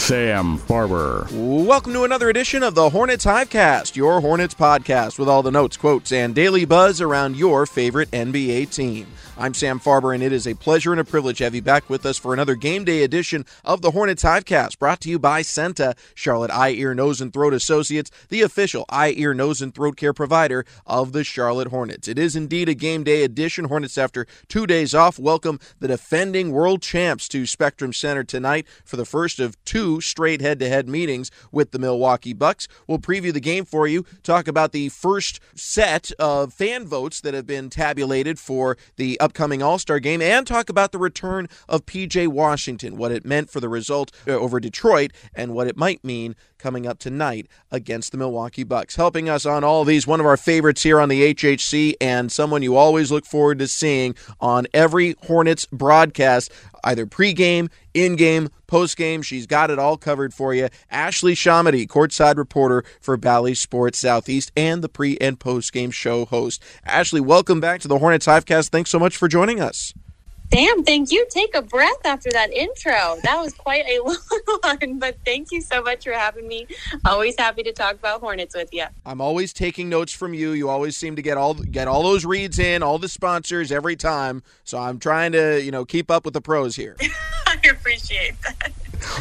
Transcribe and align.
Sam 0.00 0.58
Farber. 0.58 1.30
Welcome 1.30 1.92
to 1.92 2.04
another 2.04 2.30
edition 2.30 2.62
of 2.62 2.74
the 2.74 2.88
Hornets 2.88 3.24
Hivecast, 3.24 3.94
your 3.94 4.20
Hornets 4.22 4.54
podcast 4.54 5.18
with 5.18 5.28
all 5.28 5.42
the 5.42 5.52
notes, 5.52 5.76
quotes, 5.76 6.10
and 6.10 6.34
daily 6.34 6.64
buzz 6.64 7.00
around 7.00 7.36
your 7.36 7.66
favorite 7.66 8.10
NBA 8.10 8.74
team. 8.74 9.06
I'm 9.38 9.54
Sam 9.54 9.80
Farber, 9.80 10.14
and 10.14 10.22
it 10.22 10.32
is 10.32 10.46
a 10.46 10.54
pleasure 10.54 10.92
and 10.92 11.00
a 11.00 11.04
privilege 11.04 11.38
to 11.38 11.44
have 11.44 11.54
you 11.54 11.62
back 11.62 11.88
with 11.88 12.04
us 12.04 12.18
for 12.18 12.34
another 12.34 12.56
game 12.56 12.84
day 12.84 13.04
edition 13.04 13.46
of 13.64 13.80
the 13.80 13.92
Hornets 13.92 14.22
Hivecast, 14.22 14.78
brought 14.78 15.00
to 15.00 15.08
you 15.08 15.18
by 15.18 15.40
CEENTA, 15.40 15.96
Charlotte 16.14 16.50
Eye, 16.50 16.72
Ear, 16.72 16.92
Nose, 16.92 17.22
and 17.22 17.32
Throat 17.32 17.54
Associates, 17.54 18.10
the 18.28 18.42
official 18.42 18.84
eye, 18.90 19.14
ear, 19.16 19.32
nose, 19.32 19.62
and 19.62 19.74
throat 19.74 19.96
care 19.96 20.12
provider 20.12 20.66
of 20.86 21.12
the 21.12 21.24
Charlotte 21.24 21.68
Hornets. 21.68 22.06
It 22.06 22.18
is 22.18 22.36
indeed 22.36 22.68
a 22.68 22.74
game 22.74 23.02
day 23.02 23.22
edition. 23.22 23.66
Hornets, 23.66 23.96
after 23.96 24.26
two 24.48 24.66
days 24.66 24.94
off, 24.94 25.18
welcome 25.18 25.58
the 25.78 25.88
defending 25.88 26.52
world 26.52 26.82
champs 26.82 27.26
to 27.28 27.46
Spectrum 27.46 27.94
Center 27.94 28.24
tonight 28.24 28.66
for 28.84 28.96
the 28.96 29.06
first 29.06 29.40
of 29.40 29.62
two 29.64 29.89
straight 29.98 30.42
head 30.42 30.58
to 30.60 30.68
head 30.68 30.90
meetings 30.90 31.30
with 31.50 31.70
the 31.70 31.78
Milwaukee 31.78 32.34
Bucks. 32.34 32.68
We'll 32.86 32.98
preview 32.98 33.32
the 33.32 33.40
game 33.40 33.64
for 33.64 33.86
you, 33.86 34.04
talk 34.22 34.46
about 34.46 34.72
the 34.72 34.90
first 34.90 35.40
set 35.54 36.12
of 36.18 36.52
fan 36.52 36.86
votes 36.86 37.22
that 37.22 37.32
have 37.32 37.46
been 37.46 37.70
tabulated 37.70 38.38
for 38.38 38.76
the 38.96 39.18
upcoming 39.20 39.62
All 39.62 39.78
Star 39.78 39.98
game, 40.00 40.20
and 40.20 40.46
talk 40.46 40.68
about 40.68 40.92
the 40.92 40.98
return 40.98 41.48
of 41.66 41.86
PJ 41.86 42.28
Washington, 42.28 42.98
what 42.98 43.10
it 43.10 43.24
meant 43.24 43.48
for 43.48 43.60
the 43.60 43.70
result 43.70 44.12
uh, 44.28 44.32
over 44.32 44.60
Detroit, 44.60 45.12
and 45.34 45.54
what 45.54 45.66
it 45.66 45.78
might 45.78 46.04
mean 46.04 46.36
coming 46.60 46.86
up 46.86 46.98
tonight 46.98 47.48
against 47.70 48.12
the 48.12 48.18
Milwaukee 48.18 48.64
Bucks. 48.64 48.96
Helping 48.96 49.28
us 49.28 49.46
on 49.46 49.64
all 49.64 49.84
these, 49.84 50.06
one 50.06 50.20
of 50.20 50.26
our 50.26 50.36
favorites 50.36 50.82
here 50.82 51.00
on 51.00 51.08
the 51.08 51.34
HHC, 51.34 51.94
and 52.00 52.30
someone 52.30 52.62
you 52.62 52.76
always 52.76 53.10
look 53.10 53.24
forward 53.24 53.58
to 53.58 53.68
seeing 53.68 54.14
on 54.40 54.66
every 54.72 55.16
Hornets 55.26 55.66
broadcast, 55.66 56.52
either 56.84 57.06
pregame, 57.06 57.68
in-game, 57.94 58.48
post-game. 58.66 59.22
She's 59.22 59.46
got 59.46 59.70
it 59.70 59.78
all 59.78 59.96
covered 59.96 60.32
for 60.32 60.54
you. 60.54 60.68
Ashley 60.90 61.34
ShahAhmadi, 61.34 61.86
courtside 61.86 62.36
reporter 62.36 62.84
for 63.00 63.16
Bally 63.16 63.54
Sports 63.54 63.98
Southeast 63.98 64.52
and 64.56 64.82
the 64.82 64.88
pre 64.88 65.16
and 65.18 65.38
post-game 65.38 65.90
show 65.90 66.24
host. 66.24 66.62
Ashley, 66.84 67.20
welcome 67.20 67.60
back 67.60 67.80
to 67.80 67.88
the 67.88 67.98
Hornets 67.98 68.26
Hivecast. 68.26 68.68
Thanks 68.68 68.90
so 68.90 68.98
much 68.98 69.16
for 69.16 69.28
joining 69.28 69.60
us. 69.60 69.92
Sam, 70.52 70.82
thank 70.82 71.12
you. 71.12 71.26
Take 71.30 71.54
a 71.54 71.62
breath 71.62 72.04
after 72.04 72.28
that 72.32 72.52
intro. 72.52 73.16
That 73.22 73.40
was 73.40 73.54
quite 73.54 73.84
a 73.86 74.00
long 74.02 74.78
one, 74.80 74.98
but 74.98 75.16
thank 75.24 75.52
you 75.52 75.60
so 75.60 75.82
much 75.82 76.04
for 76.04 76.12
having 76.12 76.48
me. 76.48 76.66
Always 77.04 77.36
happy 77.38 77.62
to 77.62 77.72
talk 77.72 77.94
about 77.94 78.20
Hornets 78.20 78.54
with 78.54 78.72
you. 78.72 78.86
I'm 79.06 79.20
always 79.20 79.52
taking 79.52 79.88
notes 79.88 80.12
from 80.12 80.34
you. 80.34 80.50
You 80.50 80.68
always 80.68 80.96
seem 80.96 81.14
to 81.16 81.22
get 81.22 81.36
all 81.36 81.54
get 81.54 81.86
all 81.86 82.02
those 82.02 82.24
reads 82.24 82.58
in, 82.58 82.82
all 82.82 82.98
the 82.98 83.08
sponsors 83.08 83.70
every 83.70 83.96
time. 83.96 84.42
So 84.64 84.78
I'm 84.78 84.98
trying 84.98 85.32
to, 85.32 85.62
you 85.62 85.70
know, 85.70 85.84
keep 85.84 86.10
up 86.10 86.24
with 86.24 86.34
the 86.34 86.40
pros 86.40 86.74
here. 86.76 86.96
I 87.46 87.58
appreciate 87.70 88.34
that. 88.42 88.72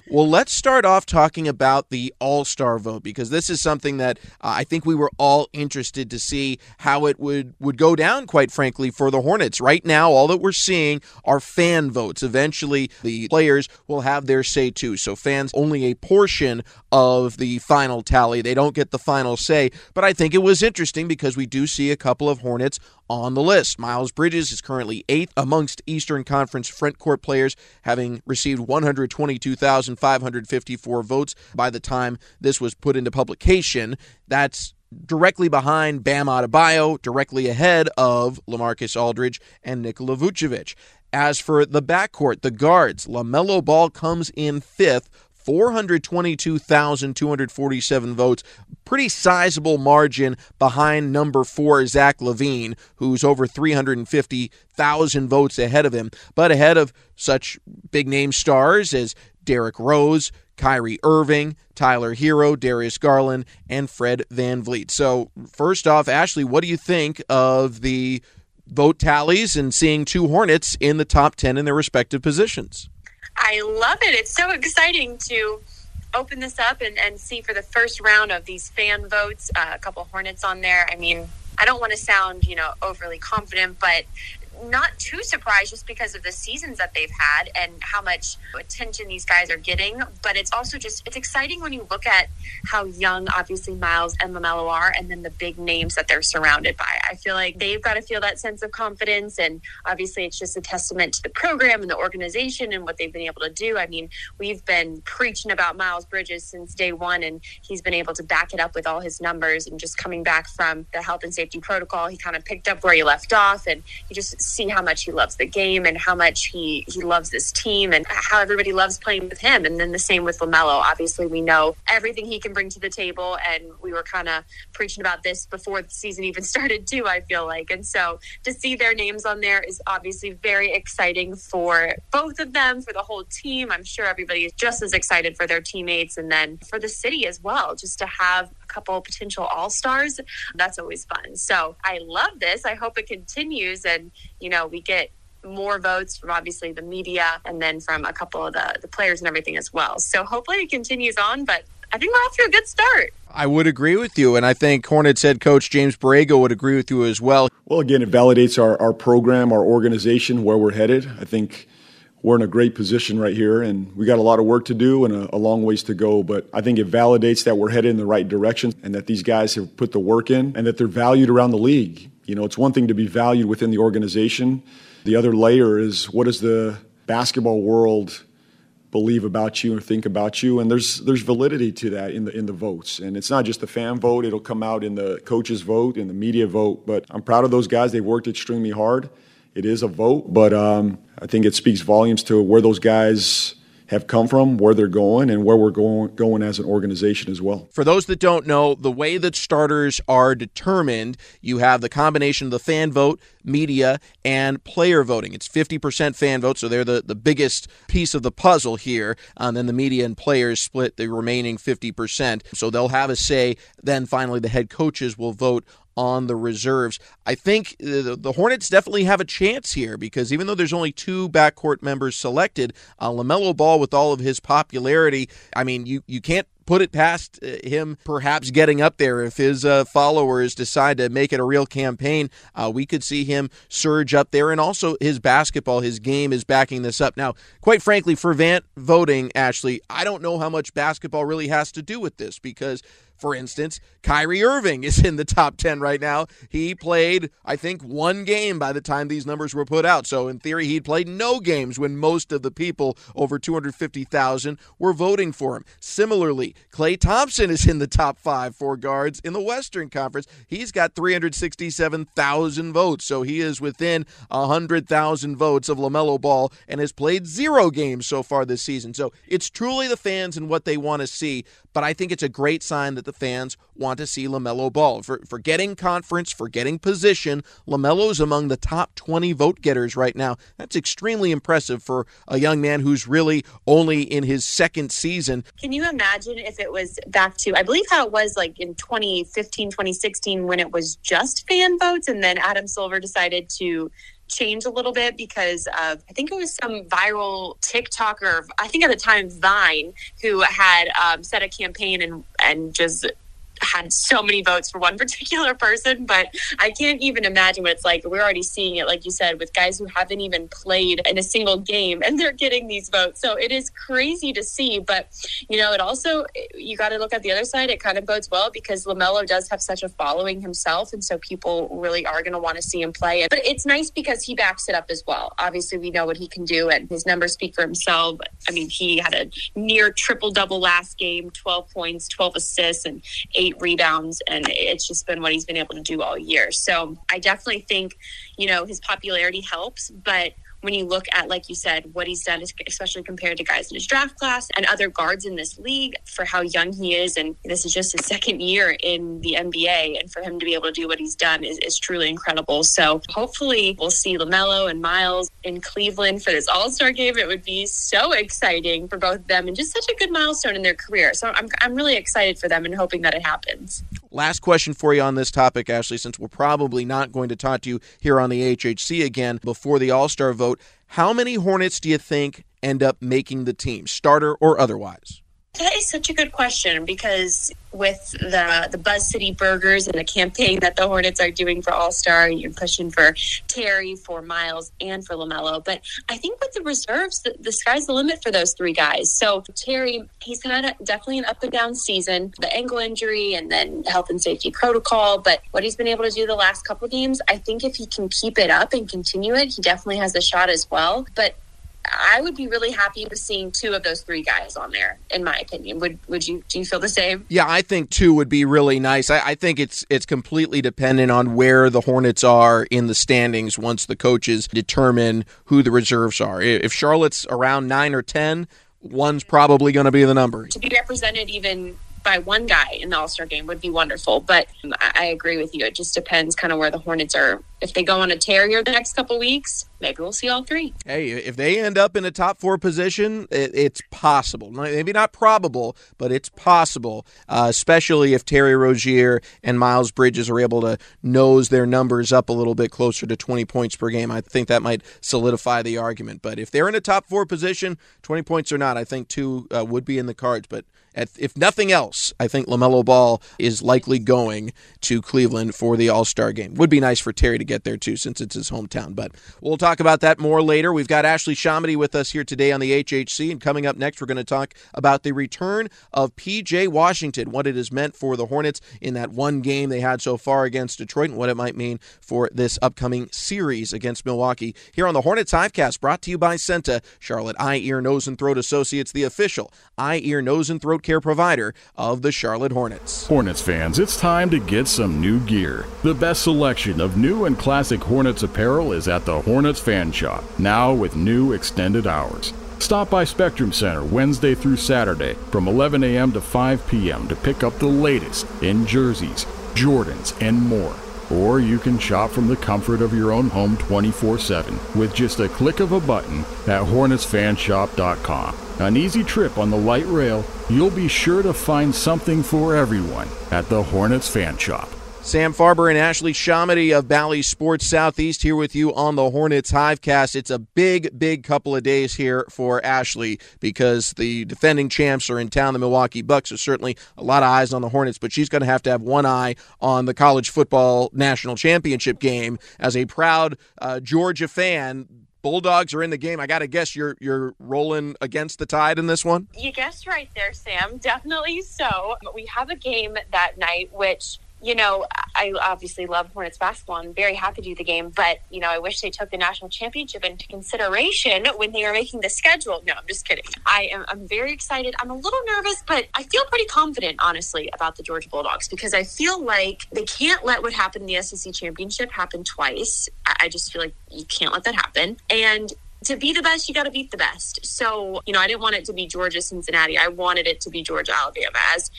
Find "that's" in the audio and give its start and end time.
34.27-34.73, 140.55-140.79, 280.57-280.75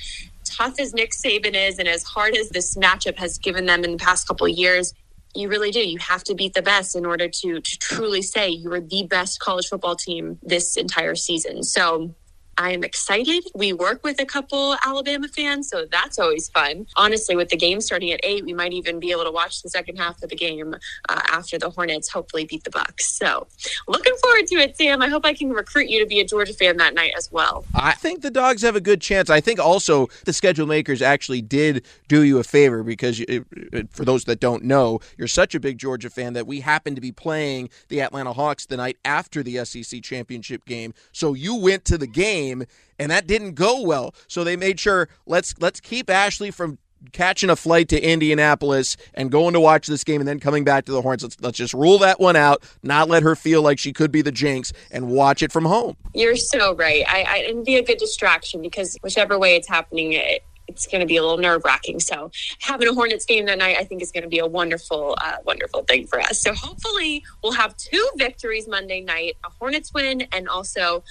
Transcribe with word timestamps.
tough 0.50 0.78
as 0.78 0.92
Nick 0.92 1.12
Saban 1.12 1.54
is 1.54 1.78
and 1.78 1.88
as 1.88 2.02
hard 2.02 2.36
as 2.36 2.48
this 2.50 2.76
matchup 2.76 3.16
has 3.18 3.38
given 3.38 3.66
them 3.66 3.84
in 3.84 3.92
the 3.92 3.98
past 3.98 4.26
couple 4.26 4.48
years, 4.48 4.92
you 5.34 5.48
really 5.48 5.70
do. 5.70 5.80
You 5.80 5.98
have 5.98 6.24
to 6.24 6.34
beat 6.34 6.54
the 6.54 6.62
best 6.62 6.96
in 6.96 7.06
order 7.06 7.28
to, 7.28 7.60
to 7.60 7.78
truly 7.78 8.22
say 8.22 8.48
you 8.48 8.72
are 8.72 8.80
the 8.80 9.06
best 9.08 9.38
college 9.40 9.68
football 9.68 9.96
team 9.96 10.38
this 10.42 10.76
entire 10.76 11.14
season. 11.14 11.62
So 11.62 12.14
I 12.58 12.72
am 12.72 12.84
excited. 12.84 13.44
We 13.54 13.72
work 13.72 14.04
with 14.04 14.20
a 14.20 14.26
couple 14.26 14.76
Alabama 14.84 15.28
fans, 15.28 15.68
so 15.68 15.86
that's 15.90 16.18
always 16.18 16.48
fun. 16.48 16.86
Honestly, 16.96 17.34
with 17.34 17.48
the 17.48 17.56
game 17.56 17.80
starting 17.80 18.12
at 18.12 18.20
eight, 18.22 18.44
we 18.44 18.52
might 18.52 18.72
even 18.72 19.00
be 19.00 19.12
able 19.12 19.24
to 19.24 19.30
watch 19.30 19.62
the 19.62 19.70
second 19.70 19.96
half 19.96 20.22
of 20.22 20.28
the 20.28 20.36
game 20.36 20.74
uh, 21.08 21.20
after 21.30 21.58
the 21.58 21.70
Hornets 21.70 22.10
hopefully 22.10 22.44
beat 22.44 22.64
the 22.64 22.70
Bucks. 22.70 23.16
So, 23.16 23.46
looking 23.88 24.14
forward 24.22 24.46
to 24.48 24.56
it, 24.56 24.76
Sam. 24.76 25.00
I 25.00 25.08
hope 25.08 25.24
I 25.24 25.32
can 25.32 25.50
recruit 25.50 25.88
you 25.88 26.00
to 26.00 26.06
be 26.06 26.20
a 26.20 26.24
Georgia 26.24 26.52
fan 26.52 26.76
that 26.78 26.94
night 26.94 27.12
as 27.16 27.30
well. 27.32 27.64
I 27.74 27.92
think 27.92 28.22
the 28.22 28.30
Dogs 28.30 28.62
have 28.62 28.76
a 28.76 28.80
good 28.80 29.00
chance. 29.00 29.30
I 29.30 29.40
think 29.40 29.58
also 29.58 30.08
the 30.24 30.32
schedule 30.32 30.66
makers 30.66 31.00
actually 31.00 31.42
did 31.42 31.86
do 32.08 32.22
you 32.22 32.38
a 32.38 32.44
favor 32.44 32.82
because, 32.82 33.18
you, 33.18 33.46
for 33.90 34.04
those 34.04 34.24
that 34.24 34.40
don't 34.40 34.64
know, 34.64 35.00
you're 35.16 35.28
such 35.28 35.54
a 35.54 35.60
big 35.60 35.78
Georgia 35.78 36.10
fan 36.10 36.34
that 36.34 36.46
we 36.46 36.60
happen 36.60 36.94
to 36.94 37.00
be 37.00 37.12
playing 37.12 37.70
the 37.88 38.02
Atlanta 38.02 38.32
Hawks 38.32 38.66
the 38.66 38.76
night 38.76 38.98
after 39.04 39.42
the 39.42 39.64
SEC 39.64 40.02
championship 40.02 40.64
game. 40.66 40.92
So 41.12 41.34
you 41.34 41.56
went 41.56 41.84
to 41.86 41.96
the 41.96 42.06
game 42.06 42.49
game, 42.50 42.66
and 42.98 43.10
that 43.10 43.26
didn't 43.26 43.54
go 43.54 43.82
well. 43.82 44.14
So 44.28 44.44
they 44.44 44.56
made 44.56 44.78
sure 44.80 45.08
let's 45.26 45.54
let's 45.60 45.80
keep 45.80 46.10
Ashley 46.10 46.50
from 46.50 46.78
catching 47.12 47.48
a 47.48 47.56
flight 47.56 47.88
to 47.88 47.98
Indianapolis 47.98 48.94
and 49.14 49.30
going 49.30 49.54
to 49.54 49.60
watch 49.60 49.86
this 49.86 50.04
game 50.04 50.20
and 50.20 50.28
then 50.28 50.38
coming 50.38 50.64
back 50.64 50.84
to 50.84 50.92
the 50.92 51.00
Horns. 51.00 51.22
Let's, 51.22 51.40
let's 51.40 51.56
just 51.56 51.72
rule 51.72 51.98
that 52.00 52.20
one 52.20 52.36
out, 52.36 52.62
not 52.82 53.08
let 53.08 53.22
her 53.22 53.34
feel 53.34 53.62
like 53.62 53.78
she 53.78 53.94
could 53.94 54.12
be 54.12 54.20
the 54.20 54.30
jinx 54.30 54.70
and 54.90 55.08
watch 55.08 55.42
it 55.42 55.50
from 55.50 55.64
home. 55.64 55.96
You're 56.14 56.36
so 56.36 56.74
right. 56.74 57.02
I, 57.08 57.22
I 57.22 57.36
it'd 57.38 57.64
be 57.64 57.76
a 57.76 57.82
good 57.82 57.96
distraction 57.96 58.60
because 58.60 58.98
whichever 59.02 59.38
way 59.38 59.56
it's 59.56 59.66
happening, 59.66 60.12
it, 60.12 60.44
it's 60.68 60.86
going 60.86 61.00
to 61.00 61.06
be 61.06 61.16
a 61.16 61.22
little 61.22 61.38
nerve 61.38 61.62
wracking. 61.64 62.00
So 62.00 62.30
having 62.60 62.86
a 62.86 62.92
Hornets 62.92 63.24
game 63.24 63.46
that 63.46 63.58
night, 63.58 63.76
I 63.78 63.84
think 63.84 64.02
is 64.02 64.12
going 64.12 64.22
to 64.24 64.28
be 64.28 64.38
a 64.38 64.46
wonderful, 64.46 65.16
uh, 65.22 65.36
wonderful 65.44 65.82
thing 65.84 66.06
for 66.06 66.20
us. 66.20 66.42
So 66.42 66.52
hopefully 66.52 67.24
we'll 67.42 67.52
have 67.52 67.76
two 67.78 68.08
victories 68.16 68.68
Monday 68.68 69.00
night, 69.00 69.36
a 69.42 69.50
Hornets 69.58 69.92
win 69.94 70.26
and 70.32 70.48
also 70.48 71.02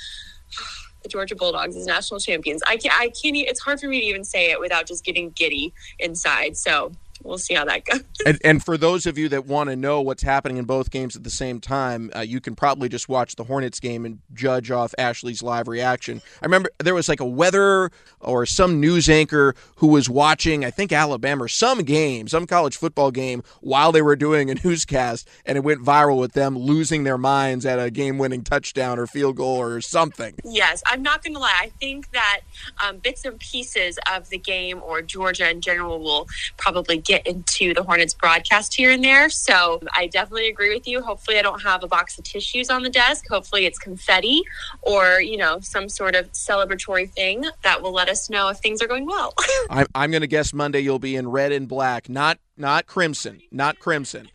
the 1.04 1.10
Georgia 1.10 1.36
Bulldogs 1.36 1.76
as 1.76 1.86
national 1.86 2.20
champions. 2.20 2.62
I 2.68 2.78
can't, 2.78 2.94
I 2.94 3.06
can't, 3.10 3.36
it's 3.38 3.60
hard 3.60 3.80
for 3.80 3.88
me 3.88 4.00
to 4.02 4.06
even 4.06 4.24
say 4.24 4.52
it 4.52 4.60
without 4.60 4.88
just 4.88 5.04
getting 5.04 5.30
giddy 5.32 5.74
inside. 6.00 6.58
So 6.58 6.92
we'll 7.24 7.38
see 7.38 7.54
how 7.54 7.66
that 7.66 7.86
goes. 7.86 8.04
And, 8.26 8.40
and 8.44 8.64
for 8.64 8.78
those 8.78 9.06
of 9.06 9.18
you 9.18 9.30
that 9.30 9.46
want 9.46 9.70
to 9.70 9.76
know 9.76 10.02
what's 10.02 10.24
happening 10.24 10.58
in 10.58 10.66
both 10.66 10.92
games 10.92 11.16
at 11.16 11.24
the 11.24 11.30
same 11.30 11.60
time, 11.60 12.12
uh, 12.16 12.20
you 12.20 12.42
can 12.42 12.56
probably 12.56 12.90
just 12.90 13.10
watch 13.10 13.36
the 13.36 13.44
Hornets 13.44 13.80
game 13.80 14.06
and 14.06 14.20
judge 14.34 14.72
off 14.72 14.94
Ashley's 14.98 15.42
live 15.42 15.68
reaction. 15.68 16.22
I 16.42 16.46
remember 16.46 16.70
there 16.80 16.96
was 16.96 17.10
like 17.10 17.20
a 17.20 17.26
weather 17.26 17.92
or 18.20 18.46
some 18.46 18.80
news 18.80 19.10
anchor 19.10 19.56
who 19.78 19.88
was 19.88 20.10
watching, 20.10 20.66
I 20.66 20.72
think 20.72 20.92
Alabama, 20.92 21.46
or 21.46 21.48
some 21.48 21.84
game, 21.84 22.28
some 22.28 22.46
college 22.46 22.78
football 22.78 23.12
game, 23.12 23.44
while 23.62 23.92
they 23.92 24.02
were 24.02 24.16
doing 24.16 24.50
a 24.50 24.56
newscast, 24.64 25.28
and 25.46 25.58
it 25.58 25.62
went 25.62 25.82
viral 25.82 26.20
with 26.20 26.34
them 26.34 26.58
losing 26.58 27.04
their 27.04 27.18
minds 27.18 27.66
at 27.66 27.80
a 27.80 27.90
game-winning 27.90 28.44
touchdown 28.44 29.00
or 29.00 29.08
field 29.08 29.36
goal 29.36 29.62
or 29.62 29.82
something. 29.82 30.36
Yes, 30.44 30.84
I'm 30.86 31.02
not 31.02 31.24
going 31.24 31.34
to 31.34 31.40
lie. 31.40 31.58
I 31.60 31.72
think 31.80 32.12
that 32.12 32.42
um, 32.84 32.98
bits 32.98 33.26
and 33.26 33.40
pieces 33.40 33.98
of 34.12 34.30
the 34.30 34.38
game 34.38 34.82
or 34.84 35.02
Georgia 35.02 35.50
in 35.50 35.62
general 35.62 36.00
will 36.00 36.28
probably 36.58 36.98
get 37.10 37.26
into 37.26 37.74
the 37.74 37.82
Hornets 37.82 38.14
broadcast 38.14 38.76
here 38.76 38.92
and 38.92 39.04
there. 39.04 39.32
So 39.32 39.82
I 39.94 40.06
definitely 40.08 40.48
agree 40.48 40.72
with 40.72 40.88
you. 40.88 41.02
Hopefully, 41.02 41.40
I 41.40 41.42
don't 41.42 41.62
have 41.64 41.84
a 41.84 41.88
box 41.88 42.18
of 42.20 42.24
tissues 42.24 42.70
on 42.70 42.84
the 42.84 42.90
desk. 42.90 43.26
Hopefully, 43.30 43.66
it's 43.66 43.80
confetti 43.80 44.44
or, 44.84 45.20
you 45.20 45.36
know, 45.36 45.60
some 45.60 45.90
sort 45.90 46.16
of 46.16 46.32
celebratory 46.34 47.10
thing 47.10 47.46
that 47.64 47.82
will 47.82 47.92
let 47.92 48.10
us 48.10 48.30
know 48.30 48.50
if 48.50 48.60
things 48.60 48.80
are 48.82 48.88
going 48.88 49.08
well. 49.08 49.34
I'm, 49.72 49.88
I'm 49.96 50.12
going 50.12 50.22
to 50.22 50.28
guess 50.28 50.54
Monday 50.54 50.82
you'll 50.82 51.00
be 51.00 51.16
in 51.16 51.28
red 51.28 51.52
and 51.52 51.68
black, 51.68 52.08
not 52.08 52.38
not 52.56 52.86
crimson, 52.86 53.42
not 53.52 53.80
crimson. 53.80 54.30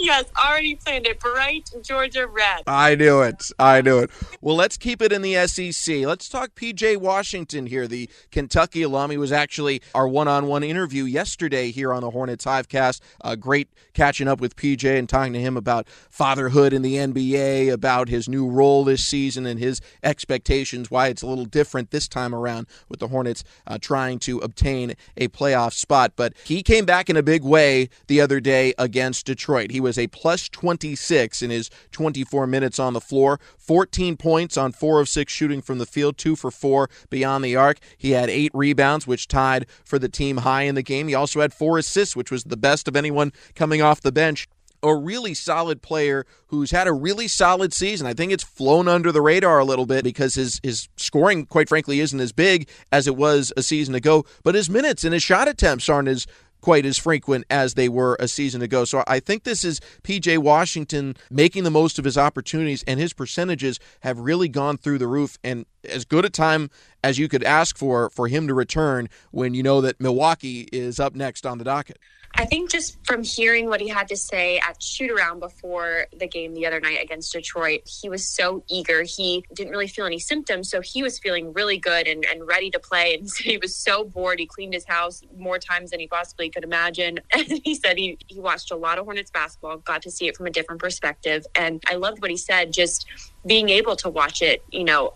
yes, 0.00 0.24
already 0.36 0.74
planned 0.74 1.06
it. 1.06 1.20
Bright 1.20 1.70
Georgia 1.82 2.26
red. 2.26 2.62
I 2.66 2.94
knew 2.94 3.20
it. 3.20 3.50
I 3.58 3.82
knew 3.82 3.98
it. 3.98 4.10
Well, 4.40 4.56
let's 4.56 4.76
keep 4.76 5.02
it 5.02 5.12
in 5.12 5.22
the 5.22 5.46
SEC. 5.46 6.06
Let's 6.06 6.28
talk 6.28 6.54
PJ 6.54 6.96
Washington 6.96 7.66
here, 7.66 7.86
the 7.86 8.08
Kentucky 8.30 8.82
alum. 8.82 9.10
He 9.10 9.18
was 9.18 9.32
actually 9.32 9.82
our 9.94 10.08
one 10.08 10.28
on 10.28 10.46
one 10.46 10.62
interview 10.62 11.04
yesterday 11.04 11.70
here 11.70 11.92
on 11.92 12.00
the 12.00 12.10
Hornets 12.10 12.44
Hivecast. 12.44 13.00
Uh, 13.20 13.36
great 13.36 13.68
catching 13.92 14.28
up 14.28 14.40
with 14.40 14.56
PJ 14.56 14.98
and 14.98 15.08
talking 15.08 15.32
to 15.34 15.40
him 15.40 15.56
about 15.56 15.88
fatherhood 16.08 16.72
in 16.72 16.82
the 16.82 16.96
NBA, 16.96 17.70
about 17.72 18.08
his 18.08 18.28
new 18.28 18.48
role 18.48 18.84
this 18.84 19.04
season 19.04 19.46
and 19.46 19.60
his 19.60 19.80
expectations, 20.02 20.90
why 20.90 21.08
it's 21.08 21.22
a 21.22 21.26
little 21.26 21.44
different 21.44 21.90
this 21.90 22.08
time 22.08 22.34
around 22.34 22.66
with 22.88 23.00
the 23.00 23.08
Hornets 23.08 23.44
uh, 23.66 23.78
trying 23.78 24.18
to 24.20 24.38
obtain 24.38 24.94
a 25.16 25.28
playoff 25.28 25.72
spot. 25.72 26.12
But 26.16 26.34
he 26.44 26.62
came 26.62 26.84
back 26.86 27.10
in 27.10 27.16
a 27.16 27.22
big 27.22 27.42
way 27.42 27.88
the 28.06 28.20
other 28.20 28.40
day 28.40 28.74
against 28.78 29.26
Detroit. 29.26 29.70
He 29.70 29.80
was 29.90 29.98
a 29.98 30.06
plus 30.06 30.48
26 30.48 31.42
in 31.42 31.50
his 31.50 31.68
24 31.90 32.46
minutes 32.46 32.78
on 32.78 32.92
the 32.92 33.00
floor, 33.00 33.40
14 33.58 34.16
points 34.16 34.56
on 34.56 34.70
4 34.70 35.00
of 35.00 35.08
6 35.08 35.32
shooting 35.32 35.60
from 35.60 35.78
the 35.78 35.86
field, 35.86 36.16
2 36.16 36.36
for 36.36 36.52
4 36.52 36.88
beyond 37.10 37.44
the 37.44 37.56
arc. 37.56 37.78
He 37.98 38.12
had 38.12 38.30
8 38.30 38.52
rebounds, 38.54 39.04
which 39.04 39.26
tied 39.26 39.66
for 39.84 39.98
the 39.98 40.08
team 40.08 40.38
high 40.38 40.62
in 40.62 40.76
the 40.76 40.82
game. 40.82 41.08
He 41.08 41.14
also 41.16 41.40
had 41.40 41.52
4 41.52 41.78
assists, 41.78 42.14
which 42.14 42.30
was 42.30 42.44
the 42.44 42.56
best 42.56 42.86
of 42.86 42.94
anyone 42.94 43.32
coming 43.56 43.82
off 43.82 44.00
the 44.00 44.12
bench 44.12 44.46
a 44.82 44.96
really 44.96 45.34
solid 45.34 45.82
player 45.82 46.24
who's 46.46 46.70
had 46.70 46.86
a 46.86 46.92
really 46.92 47.28
solid 47.28 47.74
season. 47.74 48.06
I 48.06 48.14
think 48.14 48.32
it's 48.32 48.44
flown 48.44 48.88
under 48.88 49.12
the 49.12 49.20
radar 49.20 49.58
a 49.58 49.64
little 49.64 49.84
bit 49.84 50.04
because 50.04 50.36
his 50.36 50.58
his 50.62 50.88
scoring, 50.96 51.44
quite 51.44 51.68
frankly, 51.68 52.00
isn't 52.00 52.18
as 52.18 52.32
big 52.32 52.66
as 52.90 53.06
it 53.06 53.14
was 53.14 53.52
a 53.58 53.62
season 53.62 53.94
ago. 53.94 54.24
But 54.42 54.54
his 54.54 54.70
minutes 54.70 55.04
and 55.04 55.12
his 55.12 55.22
shot 55.22 55.48
attempts 55.48 55.90
aren't 55.90 56.08
as 56.08 56.26
quite 56.60 56.86
as 56.86 56.98
frequent 56.98 57.44
as 57.50 57.74
they 57.74 57.88
were 57.88 58.16
a 58.20 58.28
season 58.28 58.62
ago. 58.62 58.84
So 58.84 59.02
I 59.06 59.20
think 59.20 59.44
this 59.44 59.64
is 59.64 59.80
PJ 60.02 60.38
Washington 60.38 61.16
making 61.30 61.64
the 61.64 61.70
most 61.70 61.98
of 61.98 62.04
his 62.04 62.18
opportunities, 62.18 62.82
and 62.86 63.00
his 63.00 63.12
percentages 63.12 63.78
have 64.00 64.18
really 64.18 64.48
gone 64.48 64.76
through 64.76 64.98
the 64.98 65.06
roof. 65.06 65.38
And 65.42 65.66
as 65.84 66.04
good 66.04 66.24
a 66.24 66.30
time 66.30 66.70
as 67.02 67.18
you 67.18 67.28
could 67.28 67.44
ask 67.44 67.76
for 67.76 68.10
for 68.10 68.28
him 68.28 68.46
to 68.48 68.54
return 68.54 69.08
when 69.30 69.54
you 69.54 69.62
know 69.62 69.80
that 69.80 70.00
Milwaukee 70.00 70.68
is 70.72 71.00
up 71.00 71.14
next 71.14 71.46
on 71.46 71.58
the 71.58 71.64
docket. 71.64 71.98
I 72.34 72.44
think 72.44 72.70
just 72.70 72.96
from 73.04 73.24
hearing 73.24 73.66
what 73.66 73.80
he 73.80 73.88
had 73.88 74.08
to 74.08 74.16
say 74.16 74.58
at 74.58 74.82
shoot 74.82 75.10
around 75.10 75.40
before 75.40 76.06
the 76.16 76.28
game 76.28 76.54
the 76.54 76.64
other 76.64 76.80
night 76.80 77.02
against 77.02 77.32
Detroit, 77.32 77.80
he 77.86 78.08
was 78.08 78.26
so 78.26 78.62
eager. 78.68 79.02
He 79.02 79.44
didn't 79.52 79.72
really 79.72 79.88
feel 79.88 80.06
any 80.06 80.20
symptoms, 80.20 80.70
so 80.70 80.80
he 80.80 81.02
was 81.02 81.18
feeling 81.18 81.52
really 81.52 81.76
good 81.76 82.06
and, 82.06 82.24
and 82.24 82.46
ready 82.46 82.70
to 82.70 82.78
play. 82.78 83.14
And 83.14 83.28
he 83.38 83.58
was 83.58 83.76
so 83.76 84.04
bored. 84.04 84.38
He 84.38 84.46
cleaned 84.46 84.74
his 84.74 84.86
house 84.86 85.22
more 85.36 85.58
times 85.58 85.90
than 85.90 86.00
he 86.00 86.06
possibly 86.06 86.50
could 86.50 86.64
imagine. 86.64 87.20
And 87.40 87.60
he 87.64 87.74
said 87.74 87.96
he, 87.96 88.18
he 88.26 88.38
watched 88.38 88.70
a 88.70 88.76
lot 88.76 88.98
of 88.98 89.06
Hornets 89.06 89.30
basketball, 89.30 89.78
got 89.78 90.02
to 90.02 90.10
see 90.10 90.28
it 90.28 90.36
from 90.36 90.46
a 90.46 90.50
different 90.50 90.80
perspective. 90.80 91.46
And 91.54 91.82
I 91.88 91.94
loved 91.94 92.20
what 92.20 92.30
he 92.30 92.36
said, 92.36 92.72
just 92.72 93.06
being 93.46 93.70
able 93.70 93.96
to 93.96 94.10
watch 94.10 94.42
it, 94.42 94.62
you 94.70 94.84
know, 94.84 95.12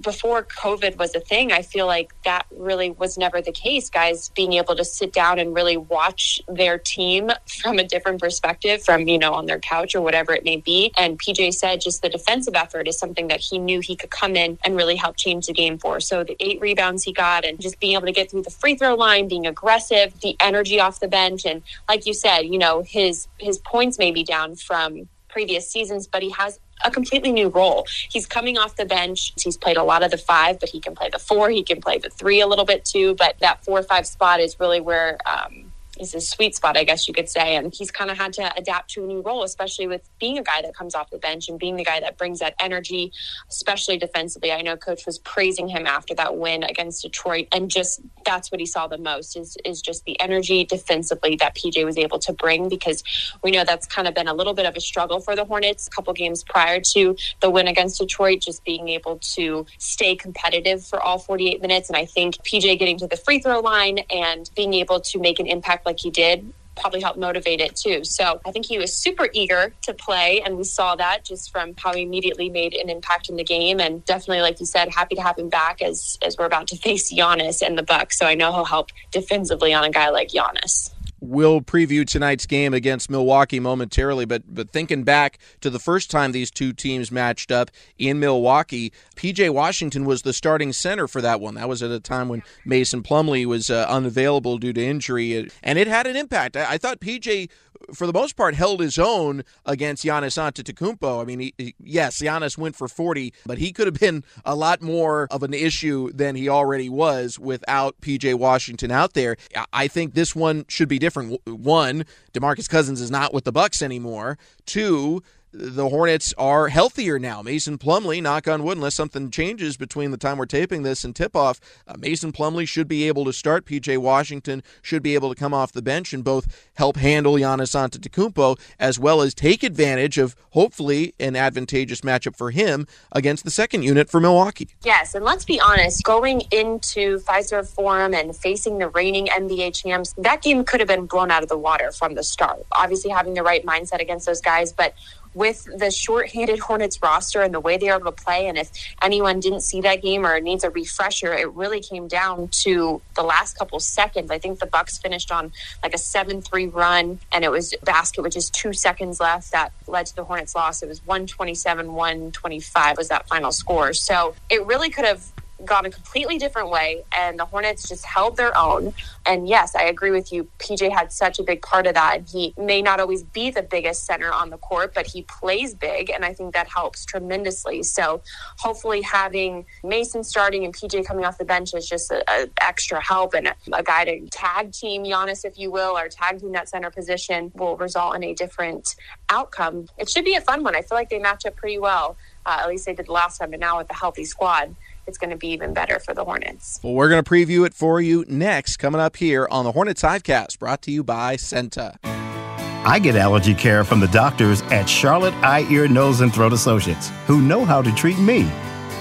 before 0.00 0.42
COVID 0.42 0.96
was 0.96 1.14
a 1.14 1.20
thing, 1.20 1.52
I 1.52 1.62
feel 1.62 1.86
like 1.86 2.12
that 2.24 2.46
really 2.50 2.90
was 2.90 3.16
never 3.18 3.40
the 3.40 3.52
case. 3.52 3.90
Guys 3.90 4.30
being 4.30 4.54
able 4.54 4.76
to 4.76 4.84
sit 4.84 5.12
down 5.12 5.38
and 5.38 5.54
really 5.54 5.76
watch 5.76 6.40
their 6.48 6.78
team 6.78 7.30
from 7.62 7.78
a 7.78 7.84
different 7.84 8.20
perspective, 8.20 8.82
from, 8.82 9.08
you 9.08 9.18
know, 9.18 9.34
on 9.34 9.46
their 9.46 9.58
couch 9.58 9.94
or 9.94 10.00
whatever 10.00 10.32
it 10.32 10.44
may 10.44 10.56
be. 10.56 10.92
And 10.96 11.18
PJ 11.18 11.54
said 11.54 11.80
just 11.80 12.02
the 12.02 12.08
defensive 12.08 12.54
effort 12.54 12.88
is 12.88 12.98
something 12.98 13.28
that 13.28 13.40
he 13.40 13.58
knew 13.58 13.80
he 13.80 13.96
could 13.96 14.10
come 14.10 14.36
in 14.36 14.58
and 14.64 14.76
really 14.76 14.96
help 14.96 15.16
change 15.16 15.46
the 15.46 15.52
game 15.52 15.78
for. 15.78 16.00
So 16.00 16.24
the 16.24 16.36
eight 16.40 16.60
rebounds 16.60 17.04
he 17.04 17.12
got 17.12 17.44
and 17.44 17.60
just 17.60 17.80
being 17.80 17.94
able 17.94 18.06
to 18.06 18.12
get 18.12 18.30
through 18.30 18.42
the 18.42 18.50
free 18.50 18.76
throw 18.76 18.94
line, 18.94 19.28
being 19.28 19.46
aggressive, 19.46 20.18
the 20.20 20.36
energy 20.40 20.80
off 20.80 21.00
the 21.00 21.08
bench. 21.08 21.44
And 21.44 21.62
like 21.88 22.06
you 22.06 22.14
said, 22.14 22.42
you 22.42 22.58
know, 22.58 22.82
his 22.82 23.28
his 23.38 23.58
points 23.58 23.98
may 23.98 24.10
be 24.10 24.24
down 24.24 24.56
from 24.56 25.08
previous 25.28 25.68
seasons, 25.68 26.06
but 26.06 26.22
he 26.22 26.30
has 26.30 26.58
a 26.86 26.90
completely 26.90 27.32
new 27.32 27.48
role. 27.48 27.86
He's 28.10 28.26
coming 28.26 28.56
off 28.58 28.76
the 28.76 28.86
bench. 28.86 29.32
He's 29.40 29.56
played 29.56 29.76
a 29.76 29.82
lot 29.82 30.02
of 30.02 30.10
the 30.10 30.18
five, 30.18 30.60
but 30.60 30.68
he 30.68 30.80
can 30.80 30.94
play 30.94 31.08
the 31.10 31.18
four. 31.18 31.50
He 31.50 31.62
can 31.62 31.80
play 31.80 31.98
the 31.98 32.10
three 32.10 32.40
a 32.40 32.46
little 32.46 32.64
bit 32.64 32.84
too. 32.84 33.14
But 33.16 33.38
that 33.40 33.64
four 33.64 33.78
or 33.78 33.82
five 33.82 34.06
spot 34.06 34.40
is 34.40 34.58
really 34.60 34.80
where 34.80 35.18
um, 35.26 35.65
is 35.98 36.12
his 36.12 36.28
sweet 36.28 36.54
spot, 36.54 36.76
I 36.76 36.84
guess 36.84 37.08
you 37.08 37.14
could 37.14 37.28
say. 37.28 37.56
And 37.56 37.74
he's 37.74 37.90
kind 37.90 38.10
of 38.10 38.18
had 38.18 38.32
to 38.34 38.52
adapt 38.56 38.90
to 38.90 39.04
a 39.04 39.06
new 39.06 39.20
role, 39.20 39.42
especially 39.42 39.86
with 39.86 40.08
being 40.18 40.38
a 40.38 40.42
guy 40.42 40.62
that 40.62 40.74
comes 40.74 40.94
off 40.94 41.10
the 41.10 41.18
bench 41.18 41.48
and 41.48 41.58
being 41.58 41.76
the 41.76 41.84
guy 41.84 42.00
that 42.00 42.18
brings 42.18 42.40
that 42.40 42.54
energy, 42.60 43.12
especially 43.48 43.98
defensively. 43.98 44.52
I 44.52 44.62
know 44.62 44.76
coach 44.76 45.06
was 45.06 45.18
praising 45.18 45.68
him 45.68 45.86
after 45.86 46.14
that 46.14 46.36
win 46.36 46.62
against 46.62 47.02
Detroit. 47.02 47.48
And 47.52 47.70
just 47.70 48.00
that's 48.24 48.50
what 48.50 48.60
he 48.60 48.66
saw 48.66 48.86
the 48.86 48.98
most 48.98 49.36
is, 49.36 49.56
is 49.64 49.80
just 49.80 50.04
the 50.04 50.18
energy 50.20 50.64
defensively 50.64 51.36
that 51.36 51.54
PJ 51.54 51.84
was 51.84 51.98
able 51.98 52.18
to 52.20 52.32
bring 52.32 52.68
because 52.68 53.02
we 53.42 53.50
know 53.50 53.64
that's 53.64 53.86
kind 53.86 54.08
of 54.08 54.14
been 54.14 54.28
a 54.28 54.34
little 54.34 54.54
bit 54.54 54.66
of 54.66 54.76
a 54.76 54.80
struggle 54.80 55.20
for 55.20 55.34
the 55.36 55.44
Hornets 55.44 55.86
a 55.86 55.90
couple 55.90 56.12
games 56.12 56.44
prior 56.44 56.80
to 56.80 57.16
the 57.40 57.50
win 57.50 57.68
against 57.68 57.98
Detroit, 57.98 58.40
just 58.40 58.64
being 58.64 58.88
able 58.88 59.18
to 59.18 59.66
stay 59.78 60.16
competitive 60.16 60.84
for 60.84 61.00
all 61.00 61.18
48 61.18 61.60
minutes. 61.62 61.88
And 61.88 61.96
I 61.96 62.04
think 62.04 62.36
PJ 62.36 62.78
getting 62.78 62.98
to 62.98 63.06
the 63.06 63.16
free 63.16 63.38
throw 63.38 63.60
line 63.60 63.98
and 64.10 64.50
being 64.54 64.74
able 64.74 65.00
to 65.00 65.18
make 65.18 65.38
an 65.38 65.46
impact 65.46 65.85
like 65.86 66.00
he 66.00 66.10
did 66.10 66.52
probably 66.76 67.00
helped 67.00 67.18
motivate 67.18 67.60
it 67.60 67.74
too. 67.74 68.04
So 68.04 68.40
I 68.44 68.52
think 68.52 68.66
he 68.66 68.78
was 68.78 68.94
super 68.94 69.28
eager 69.32 69.72
to 69.82 69.94
play, 69.94 70.42
and 70.44 70.56
we 70.56 70.64
saw 70.64 70.94
that 70.96 71.24
just 71.24 71.50
from 71.50 71.74
how 71.76 71.94
he 71.94 72.02
immediately 72.02 72.50
made 72.50 72.74
an 72.74 72.90
impact 72.90 73.28
in 73.28 73.36
the 73.36 73.44
game. 73.44 73.80
And 73.80 74.04
definitely, 74.04 74.42
like 74.42 74.60
you 74.60 74.66
said, 74.66 74.90
happy 74.90 75.14
to 75.14 75.22
have 75.22 75.38
him 75.38 75.48
back 75.48 75.82
as 75.82 76.18
as 76.22 76.36
we're 76.38 76.46
about 76.46 76.68
to 76.68 76.76
face 76.86 77.12
Giannis 77.12 77.62
and 77.62 77.76
the 77.76 77.82
Bucks. 77.82 78.18
So 78.18 78.26
I 78.26 78.34
know 78.34 78.52
he'll 78.52 78.64
help 78.64 78.90
defensively 79.10 79.72
on 79.72 79.84
a 79.84 79.90
guy 79.90 80.10
like 80.10 80.28
Giannis 80.28 80.90
we'll 81.20 81.60
preview 81.60 82.06
tonight's 82.06 82.46
game 82.46 82.74
against 82.74 83.10
Milwaukee 83.10 83.60
momentarily, 83.60 84.24
but 84.24 84.42
but 84.46 84.70
thinking 84.70 85.02
back 85.02 85.38
to 85.60 85.70
the 85.70 85.78
first 85.78 86.10
time 86.10 86.32
these 86.32 86.50
two 86.50 86.72
teams 86.72 87.10
matched 87.10 87.50
up 87.50 87.70
in 87.98 88.18
Milwaukee, 88.18 88.92
PJ 89.16 89.50
Washington 89.50 90.04
was 90.04 90.22
the 90.22 90.32
starting 90.32 90.72
center 90.72 91.06
for 91.06 91.20
that 91.20 91.40
one. 91.40 91.54
That 91.54 91.68
was 91.68 91.82
at 91.82 91.90
a 91.90 92.00
time 92.00 92.28
when 92.28 92.42
Mason 92.64 93.02
Plumlee 93.02 93.46
was 93.46 93.70
uh, 93.70 93.86
unavailable 93.88 94.58
due 94.58 94.72
to 94.72 94.84
injury, 94.84 95.48
and 95.62 95.78
it 95.78 95.86
had 95.86 96.06
an 96.06 96.16
impact. 96.16 96.56
I, 96.56 96.72
I 96.72 96.78
thought 96.78 97.00
PJ 97.00 97.48
for 97.94 98.06
the 98.06 98.12
most 98.12 98.36
part, 98.36 98.54
held 98.54 98.80
his 98.80 98.98
own 98.98 99.44
against 99.64 100.04
Giannis 100.04 100.36
Antetokounmpo. 100.36 101.20
I 101.20 101.24
mean, 101.24 101.40
he, 101.40 101.54
he, 101.58 101.74
yes, 101.78 102.20
Giannis 102.20 102.58
went 102.58 102.76
for 102.76 102.88
40, 102.88 103.32
but 103.44 103.58
he 103.58 103.72
could 103.72 103.86
have 103.86 103.98
been 103.98 104.24
a 104.44 104.54
lot 104.54 104.82
more 104.82 105.28
of 105.30 105.42
an 105.42 105.54
issue 105.54 106.10
than 106.12 106.36
he 106.36 106.48
already 106.48 106.88
was 106.88 107.38
without 107.38 108.00
PJ 108.00 108.34
Washington 108.34 108.90
out 108.90 109.14
there. 109.14 109.36
I 109.72 109.88
think 109.88 110.14
this 110.14 110.34
one 110.34 110.64
should 110.68 110.88
be 110.88 110.98
different. 110.98 111.40
One, 111.46 112.04
DeMarcus 112.32 112.68
Cousins 112.68 113.00
is 113.00 113.10
not 113.10 113.32
with 113.32 113.44
the 113.44 113.52
Bucks 113.52 113.82
anymore. 113.82 114.38
Two, 114.64 115.22
the 115.52 115.88
Hornets 115.88 116.34
are 116.36 116.68
healthier 116.68 117.18
now. 117.18 117.40
Mason 117.42 117.78
Plumlee, 117.78 118.22
knock 118.22 118.46
on 118.46 118.62
wood, 118.62 118.76
unless 118.76 118.94
something 118.94 119.30
changes 119.30 119.76
between 119.76 120.10
the 120.10 120.16
time 120.16 120.38
we're 120.38 120.46
taping 120.46 120.82
this 120.82 121.04
and 121.04 121.14
tip 121.14 121.34
off, 121.34 121.60
uh, 121.86 121.94
Mason 121.98 122.32
Plumlee 122.32 122.68
should 122.68 122.88
be 122.88 123.08
able 123.08 123.24
to 123.24 123.32
start. 123.32 123.64
PJ 123.64 123.96
Washington 123.98 124.62
should 124.82 125.02
be 125.02 125.14
able 125.14 125.32
to 125.32 125.38
come 125.38 125.54
off 125.54 125.72
the 125.72 125.82
bench 125.82 126.12
and 126.12 126.24
both 126.24 126.70
help 126.74 126.96
handle 126.96 127.34
Giannis 127.34 127.74
Antetokounmpo 127.74 128.58
as 128.78 128.98
well 128.98 129.22
as 129.22 129.34
take 129.34 129.62
advantage 129.62 130.18
of 130.18 130.36
hopefully 130.50 131.14
an 131.18 131.36
advantageous 131.36 132.02
matchup 132.02 132.36
for 132.36 132.50
him 132.50 132.86
against 133.12 133.44
the 133.44 133.50
second 133.50 133.82
unit 133.82 134.10
for 134.10 134.20
Milwaukee. 134.20 134.68
Yes, 134.84 135.14
and 135.14 135.24
let's 135.24 135.44
be 135.44 135.60
honest, 135.60 136.02
going 136.04 136.42
into 136.50 137.18
Fiserv 137.20 137.68
Forum 137.68 138.14
and 138.14 138.36
facing 138.36 138.78
the 138.78 138.88
reigning 138.88 139.26
NBA 139.26 139.74
champs, 139.74 140.12
that 140.18 140.42
game 140.42 140.64
could 140.64 140.80
have 140.80 140.88
been 140.88 141.06
blown 141.06 141.30
out 141.30 141.42
of 141.42 141.48
the 141.48 141.58
water 141.58 141.92
from 141.92 142.14
the 142.14 142.22
start. 142.22 142.64
Obviously, 142.72 143.10
having 143.10 143.34
the 143.34 143.42
right 143.42 143.64
mindset 143.64 144.00
against 144.00 144.26
those 144.26 144.40
guys, 144.40 144.72
but 144.72 144.94
with 145.36 145.68
the 145.76 145.90
short-handed 145.90 146.58
Hornets 146.58 146.98
roster 147.02 147.42
and 147.42 147.52
the 147.52 147.60
way 147.60 147.76
they 147.76 147.90
are 147.90 148.00
able 148.00 148.10
to 148.10 148.24
play, 148.24 148.48
and 148.48 148.56
if 148.56 148.70
anyone 149.02 149.38
didn't 149.38 149.60
see 149.60 149.82
that 149.82 150.00
game 150.00 150.24
or 150.26 150.40
needs 150.40 150.64
a 150.64 150.70
refresher, 150.70 151.34
it 151.34 151.52
really 151.52 151.80
came 151.80 152.08
down 152.08 152.48
to 152.64 153.02
the 153.14 153.22
last 153.22 153.58
couple 153.58 153.78
seconds. 153.78 154.30
I 154.30 154.38
think 154.38 154.58
the 154.58 154.66
Bucks 154.66 154.96
finished 154.98 155.30
on 155.30 155.52
like 155.82 155.94
a 155.94 155.98
seven-three 155.98 156.68
run, 156.68 157.20
and 157.30 157.44
it 157.44 157.50
was 157.50 157.74
basket 157.84 158.22
with 158.22 158.32
just 158.32 158.54
two 158.54 158.72
seconds 158.72 159.20
left 159.20 159.52
that 159.52 159.72
led 159.86 160.06
to 160.06 160.16
the 160.16 160.24
Hornets' 160.24 160.54
loss. 160.54 160.82
It 160.82 160.88
was 160.88 161.04
one 161.06 161.26
twenty-seven, 161.26 161.92
one 161.92 162.32
twenty-five 162.32 162.96
was 162.96 163.08
that 163.08 163.28
final 163.28 163.52
score. 163.52 163.92
So 163.92 164.34
it 164.48 164.64
really 164.64 164.88
could 164.88 165.04
have 165.04 165.22
gone 165.64 165.86
a 165.86 165.90
completely 165.90 166.38
different 166.38 166.70
way 166.70 167.02
and 167.16 167.38
the 167.38 167.44
Hornets 167.44 167.88
just 167.88 168.04
held 168.04 168.36
their 168.36 168.56
own. 168.56 168.92
And 169.24 169.48
yes, 169.48 169.74
I 169.74 169.84
agree 169.84 170.10
with 170.10 170.32
you. 170.32 170.48
PJ 170.58 170.92
had 170.92 171.12
such 171.12 171.38
a 171.38 171.42
big 171.42 171.62
part 171.62 171.86
of 171.86 171.94
that. 171.94 172.18
And 172.18 172.28
He 172.28 172.54
may 172.58 172.82
not 172.82 173.00
always 173.00 173.22
be 173.22 173.50
the 173.50 173.62
biggest 173.62 174.04
center 174.04 174.32
on 174.32 174.50
the 174.50 174.58
court, 174.58 174.92
but 174.94 175.06
he 175.06 175.22
plays 175.22 175.74
big 175.74 176.10
and 176.10 176.24
I 176.24 176.34
think 176.34 176.54
that 176.54 176.68
helps 176.68 177.04
tremendously. 177.04 177.82
So 177.82 178.22
hopefully 178.58 179.00
having 179.02 179.64
Mason 179.82 180.22
starting 180.22 180.64
and 180.64 180.74
PJ 180.74 181.06
coming 181.06 181.24
off 181.24 181.38
the 181.38 181.44
bench 181.44 181.74
is 181.74 181.88
just 181.88 182.10
a, 182.10 182.22
a 182.30 182.48
extra 182.60 183.00
help 183.00 183.34
and 183.34 183.48
a, 183.48 183.54
a, 183.72 183.82
guy 183.82 184.04
to 184.04 184.26
tag 184.30 184.72
team 184.72 185.04
Giannis, 185.04 185.44
if 185.44 185.58
you 185.58 185.70
will, 185.70 185.96
or 185.96 186.08
tag 186.08 186.40
team 186.40 186.52
that 186.52 186.68
center 186.68 186.90
position 186.90 187.52
will 187.54 187.76
result 187.76 188.16
in 188.16 188.24
a 188.24 188.34
different 188.34 188.96
outcome. 189.30 189.88
It 189.96 190.10
should 190.10 190.24
be 190.24 190.34
a 190.34 190.40
fun 190.40 190.62
one. 190.62 190.74
I 190.74 190.82
feel 190.82 190.98
like 190.98 191.08
they 191.08 191.18
match 191.18 191.46
up 191.46 191.56
pretty 191.56 191.78
well. 191.78 192.16
Uh, 192.44 192.58
at 192.60 192.68
least 192.68 192.86
they 192.86 192.94
did 192.94 193.06
the 193.06 193.12
last 193.12 193.38
time, 193.38 193.50
but 193.50 193.60
now 193.60 193.78
with 193.78 193.90
a 193.90 193.94
healthy 193.94 194.24
squad 194.24 194.74
it's 195.06 195.18
going 195.18 195.30
to 195.30 195.36
be 195.36 195.48
even 195.48 195.72
better 195.72 195.98
for 195.98 196.14
the 196.14 196.24
Hornets. 196.24 196.80
Well, 196.82 196.94
we're 196.94 197.08
going 197.08 197.22
to 197.22 197.30
preview 197.30 197.66
it 197.66 197.74
for 197.74 198.00
you 198.00 198.24
next, 198.28 198.76
coming 198.78 199.00
up 199.00 199.16
here 199.16 199.46
on 199.50 199.64
the 199.64 199.72
Hornets 199.72 200.02
Hivecast, 200.02 200.58
brought 200.58 200.82
to 200.82 200.90
you 200.90 201.02
by 201.04 201.36
CEENTA. 201.36 201.98
I 202.02 203.00
get 203.00 203.16
allergy 203.16 203.54
care 203.54 203.82
from 203.82 204.00
the 204.00 204.08
doctors 204.08 204.62
at 204.62 204.88
Charlotte 204.88 205.34
Eye, 205.34 205.66
Ear, 205.70 205.88
Nose, 205.88 206.20
and 206.20 206.32
Throat 206.32 206.52
Associates, 206.52 207.10
who 207.26 207.40
know 207.40 207.64
how 207.64 207.82
to 207.82 207.92
treat 207.94 208.18
me, 208.18 208.50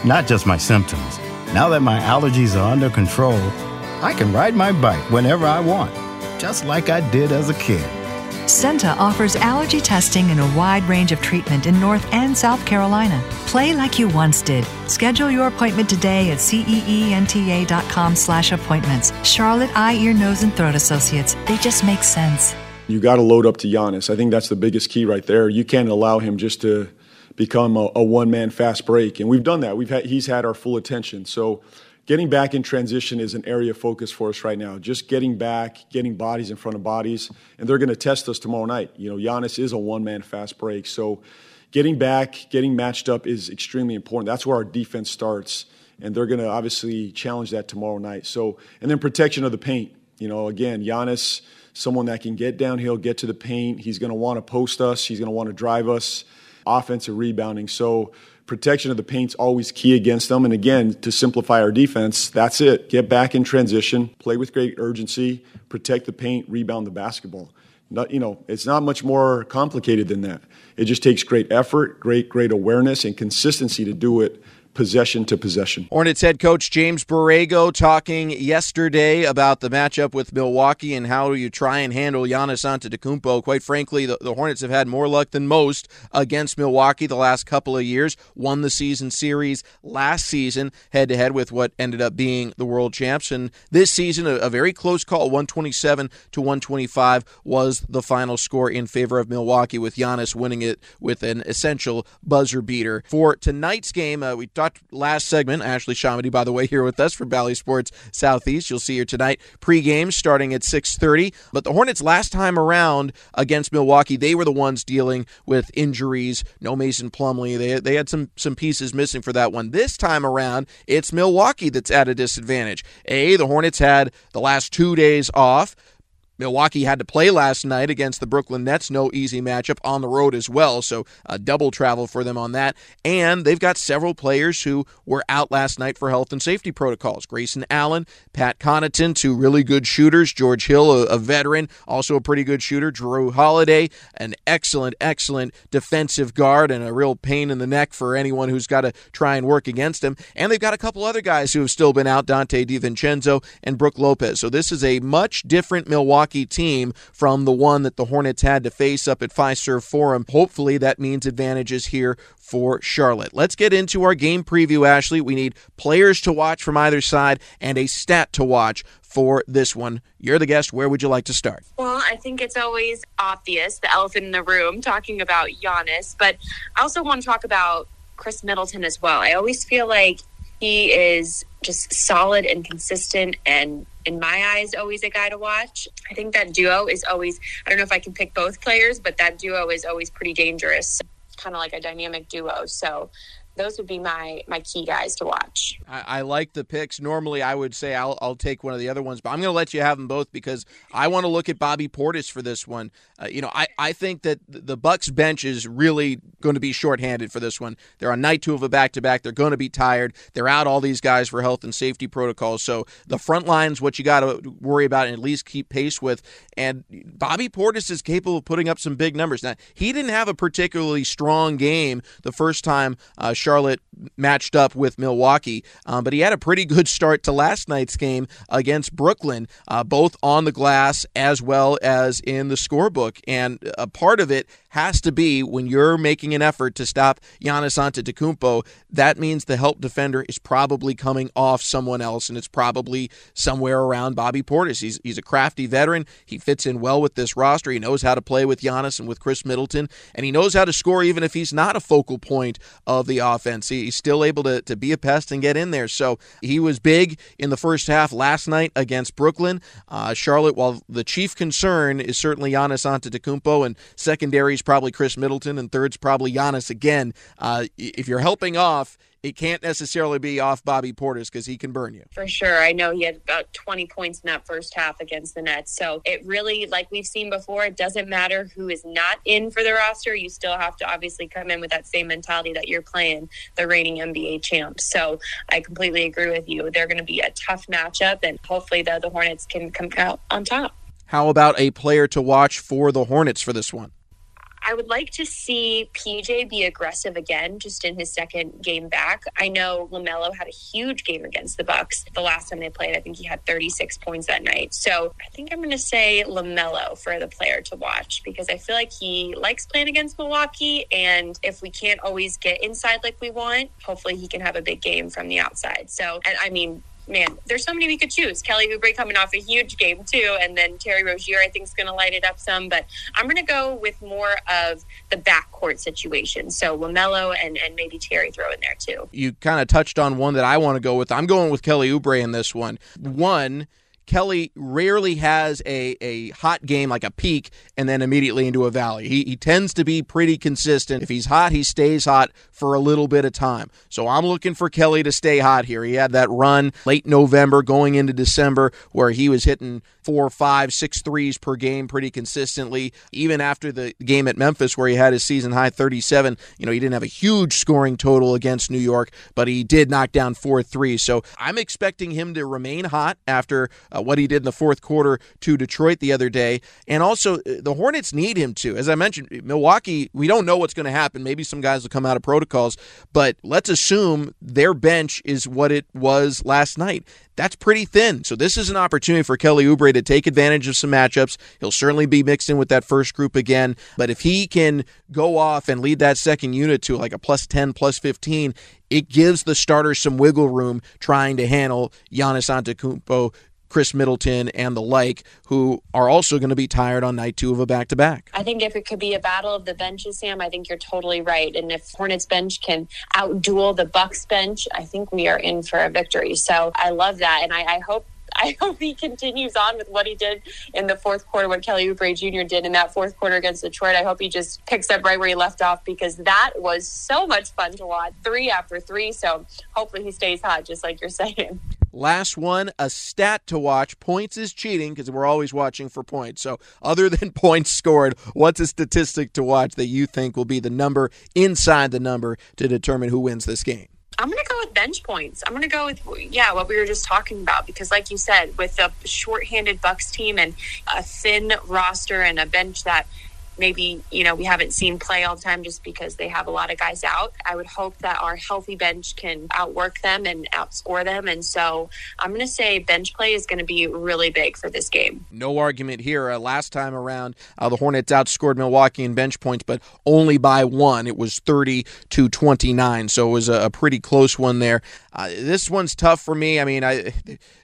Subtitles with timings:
[0.04, 1.20] not just my symptoms.
[1.54, 3.40] Now that my allergies are under control,
[4.02, 5.94] I can ride my bike whenever I want,
[6.40, 7.86] just like I did as a kid.
[8.48, 13.24] CEENTA offers allergy testing and a wide range of treatment in North and South Carolina.
[13.48, 14.66] Play like you once did.
[14.88, 19.12] Schedule your appointment today at ceenta.com slash appointments.
[19.28, 21.36] Charlotte Eye, Ear, Nose, and Throat Associates.
[21.48, 22.54] They just make sense.
[22.88, 24.12] You got to load up to Giannis.
[24.12, 25.50] I think that's the biggest key right there.
[25.50, 26.88] You can't allow him just to
[27.36, 29.20] become a, a one-man fast break.
[29.20, 29.76] And we've done that.
[29.76, 31.26] We've had, he's had our full attention.
[31.26, 31.64] So
[32.06, 34.78] getting back in transition is an area of focus for us right now.
[34.78, 38.40] Just getting back, getting bodies in front of bodies, and they're going to test us
[38.40, 38.92] tomorrow night.
[38.96, 41.22] You know, Giannis is a one-man fast break, so
[41.72, 44.28] getting back, getting matched up is extremely important.
[44.28, 45.66] That's where our defense starts,
[46.02, 48.26] and they're going to obviously challenge that tomorrow night.
[48.26, 49.92] So, and then protection of the paint.
[50.18, 51.42] You know, again, Giannis,
[51.74, 53.82] someone that can get downhill, get to the paint.
[53.82, 55.06] He's going to want to post us.
[55.06, 56.24] He's going to want to drive us.
[56.66, 57.68] Offensive rebounding.
[57.68, 58.14] So
[58.46, 60.46] protection of the paint's always key against them.
[60.46, 62.90] And again, to simplify our defense, that's it.
[62.90, 67.52] Get back in transition, play with great urgency, protect the paint, rebound the basketball.
[67.90, 70.42] Not, you know, it's not much more complicated than that.
[70.76, 74.44] It just takes great effort, great, great awareness, and consistency to do it
[74.76, 75.88] possession to possession.
[75.90, 81.50] Hornets head coach James Borrego talking yesterday about the matchup with Milwaukee and how you
[81.50, 83.44] try and handle Giannis Antetokounmpo.
[83.44, 87.46] Quite frankly, the, the Hornets have had more luck than most against Milwaukee the last
[87.46, 88.16] couple of years.
[88.36, 92.66] Won the season series last season head to head with what ended up being the
[92.66, 98.02] world champs, and this season a, a very close call, 127 to 125 was the
[98.02, 103.04] final score in favor of Milwaukee, with Giannis winning it with an essential buzzer beater.
[103.08, 105.64] For tonight's game, uh, we talked last segment.
[105.64, 108.70] Ashley ShahAhmadi, by the way, here with us for Bally Sports Southeast.
[108.70, 111.34] You'll see her tonight pre-game starting at 6:30.
[111.52, 116.44] But the Hornets last time around against Milwaukee, they were the ones dealing with injuries.
[116.62, 117.58] No Mason Plumlee.
[117.58, 119.72] They they had some some pieces missing for that one.
[119.72, 122.84] This time around, it's Milwaukee that's at a disadvantage.
[123.06, 125.76] A, the Hornets had the last two days off.
[126.38, 128.92] Milwaukee had to play last night against the Brooklyn Nets.
[128.92, 132.52] No easy matchup on the road as well, so a double travel for them on
[132.52, 132.76] that.
[133.04, 137.26] And they've got several players who were out last night for health and safety protocols.
[137.26, 140.34] Grayson Allen, Pat Connaughton, two really good shooters.
[140.34, 142.92] George Hill, a, a veteran, also a pretty good shooter.
[142.92, 148.16] Jrue Holiday, an excellent, excellent defensive guard and a real pain in the neck for
[148.16, 150.18] anyone who's got to try and work against him.
[150.36, 153.78] And they've got a couple other guys who have still been out, Donte DiVincenzo and
[153.78, 154.40] Brook Lopez.
[154.40, 158.64] So this is a much different Milwaukee Team from the one that the Hornets had
[158.64, 160.26] to face up at Fiserv Forum.
[160.30, 163.34] Hopefully, that means advantages here for Charlotte.
[163.34, 165.22] Let's get into our game preview, Ashley.
[165.22, 169.76] We need players to watch from either side and a stat to watch for this
[169.76, 170.02] one.
[170.20, 170.74] You're the guest.
[170.74, 171.64] Where would you like to start?
[171.78, 176.36] Well, I think it's always obvious, the elephant in the room, talking about Giannis, but
[176.76, 179.22] I also want to talk about Khris Middleton as well.
[179.22, 180.20] I always feel like
[180.66, 185.88] he is just solid and consistent and in my eyes always a guy to watch.
[186.10, 189.00] I think that duo is always i don't know if i can pick both players
[189.00, 191.00] but that duo is always pretty dangerous.
[191.38, 192.66] Kind of like a dynamic duo.
[192.66, 193.12] So
[193.56, 195.80] those would be my my key guys to watch.
[195.88, 197.00] I, I, like the picks.
[197.00, 199.48] Normally, I would say I'll, I'll take one of the other ones, but I'm going
[199.48, 202.42] to let you have them both because I want to look at Bobby Portis for
[202.42, 202.92] this one.
[203.22, 206.72] Uh, you know, I, I think that the Bucks bench is really going to be
[206.72, 207.78] shorthanded for this one.
[208.00, 209.22] They're on night two of a back to back.
[209.22, 210.14] They're going to be tired.
[210.34, 212.62] They're out all these guys for health and safety protocols.
[212.62, 216.02] So the front line's what you got to worry about and at least keep pace
[216.02, 216.22] with.
[216.58, 219.44] And Bobby Portis is capable of putting up some big numbers.
[219.44, 222.98] Now he didn't have a particularly strong game the first time.
[223.18, 223.80] Uh, Charlotte
[224.18, 225.64] matched up with Milwaukee.
[225.86, 229.84] Um, but he had a pretty good start to last night's game against Brooklyn, uh,
[229.84, 233.20] both on the glass as well as in the scorebook.
[233.28, 237.22] And a part of it has to be when you're making an effort to stop
[237.42, 242.50] Giannis Antetokounmpo, that means the help defender is probably coming off someone else, and it's
[242.50, 244.82] probably somewhere around Bobby Portis.
[244.82, 246.06] He's, he's a crafty veteran.
[246.26, 247.72] He fits in well with this roster.
[247.72, 250.66] He knows how to play with Giannis and with Khris Middleton, and he knows how
[250.66, 253.70] to score even if he's not a focal point of the offense.
[253.70, 255.88] He's still able to, to be a pest and get in there.
[255.88, 259.62] So he was big in the first half last night against Brooklyn.
[259.88, 265.58] Uh, Charlotte, while the chief concern is certainly Giannis Antetokounmpo, and secondaries probably Khris Middleton,
[265.58, 267.14] and third's probably Giannis again.
[267.38, 271.72] Uh, if you're helping off, it can't necessarily be off Bobby Portis because he can
[271.72, 272.04] burn you.
[272.12, 272.62] For sure.
[272.62, 275.76] I know he had about 20 points in that first half against the Nets.
[275.76, 279.64] So it really, like we've seen before, it doesn't matter who is not in for
[279.64, 280.14] the roster.
[280.14, 283.68] You still have to obviously come in with that same mentality that you're playing the
[283.68, 284.86] reigning NBA champs.
[284.86, 286.70] So I completely agree with you.
[286.70, 290.20] They're going to be a tough matchup, and hopefully the, the Hornets can come out
[290.30, 290.76] on top.
[291.08, 293.92] How about a player to watch for the Hornets for this one?
[294.68, 299.24] I would like to see PJ be aggressive again, just in his second game back.
[299.38, 302.96] I know Lamelo had a huge game against the Bucks the last time they played.
[302.96, 304.74] I think he had 36 points that night.
[304.74, 308.58] So I think I'm going to say Lamelo for the player to watch because I
[308.58, 313.18] feel like he likes playing against Milwaukee, and if we can't always get inside like
[313.22, 315.90] we want, hopefully he can have a big game from the outside.
[315.90, 318.42] So, and I mean, man, there's so many we could choose.
[318.42, 321.74] Kelly Oubre coming off a huge game too, and then Terry Rozier I think is
[321.74, 322.70] going to light it up some.
[322.70, 326.52] But I'm going to go with more of the backcourt situation.
[326.52, 329.10] So Lamelo and and maybe Terry throw in there too.
[329.12, 331.12] You kind of touched on one that I want to go with.
[331.12, 332.80] I'm going with Kelly Oubre in this one.
[333.00, 333.68] One
[334.06, 338.72] Kelly rarely has a, a hot game like a peak and then immediately into a
[338.72, 339.08] valley.
[339.08, 341.04] He, he tends to be pretty consistent.
[341.04, 343.70] If he's hot, he stays hot for a little bit of time.
[343.90, 345.84] So I'm looking for Kelly to stay hot here.
[345.84, 350.72] He had that run late November going into December where he was hitting four, five,
[350.72, 352.94] six threes per game pretty consistently.
[353.12, 356.72] Even after the game at Memphis where he had his season high 37, you know,
[356.72, 360.36] he didn't have a huge scoring total against New York, but he did knock down
[360.36, 361.02] four threes.
[361.02, 364.82] So I'm expecting him to remain hot after uh, what he did in the fourth
[364.82, 366.62] quarter to Detroit the other day.
[366.88, 368.78] And also, uh, the Hornets need him to.
[368.78, 371.24] As I mentioned, Milwaukee, we don't know what's going to happen.
[371.24, 372.78] Maybe some guys will come out of protocols,
[373.12, 378.24] but let's assume their bench is what it was last night that's pretty thin.
[378.24, 381.38] So this is an opportunity for Kelly Oubre to take advantage of some matchups.
[381.60, 385.38] He'll certainly be mixed in with that first group again, but if he can go
[385.38, 388.54] off and lead that second unit to like a plus 10, plus 15,
[388.90, 393.34] it gives the starters some wiggle room trying to handle Giannis Antetokounmpo,
[393.70, 397.52] Khris Middleton and the like, who are also going to be tired on night two
[397.52, 398.30] of a back to back.
[398.34, 400.78] I think if it could be a battle of the benches, Sam, I think you're
[400.78, 401.54] totally right.
[401.54, 405.80] And if Hornets bench can outduel the Bucks bench, I think we are in for
[405.80, 406.36] a victory.
[406.36, 410.06] So I love that, and I, I hope I hope he continues on with what
[410.06, 410.42] he did
[410.74, 412.48] in the fourth quarter, what Kelly Oubre Jr.
[412.48, 413.96] did in that fourth quarter against Detroit.
[413.96, 417.26] I hope he just picks up right where he left off because that was so
[417.26, 419.12] much fun to watch, three after three.
[419.12, 421.60] So hopefully he stays hot, just like you're saying.
[421.96, 423.98] Last one, a stat to watch.
[424.02, 426.42] Points is cheating because we're always watching for points.
[426.42, 430.60] So, other than points scored, what's a statistic to watch that you think will be
[430.60, 433.88] the number inside the number to determine who wins this game?
[434.20, 435.44] I'm going to go with bench points.
[435.46, 436.02] I'm going to go with,
[436.32, 437.68] yeah, what we were just talking about.
[437.68, 440.56] Because, like you said, with a shorthanded Bucks team and
[440.94, 443.08] a thin roster and a bench that
[443.58, 446.52] maybe you know we haven't seen play all the time just because they have a
[446.52, 447.34] lot of guys out.
[447.46, 451.90] I would hope that our healthy bench can outwork them and outscore them, and so
[452.20, 455.26] I'm going to say bench play is going to be really big for this game.
[455.32, 456.32] No argument here.
[456.32, 460.64] Uh, last time around, uh, the Hornets outscored Milwaukee in bench points, but only by
[460.64, 461.08] one.
[461.08, 464.82] It was 30 to 29, so it was a, pretty close one there.
[465.12, 466.60] Uh, this one's tough for me.
[466.60, 467.14] I mean, I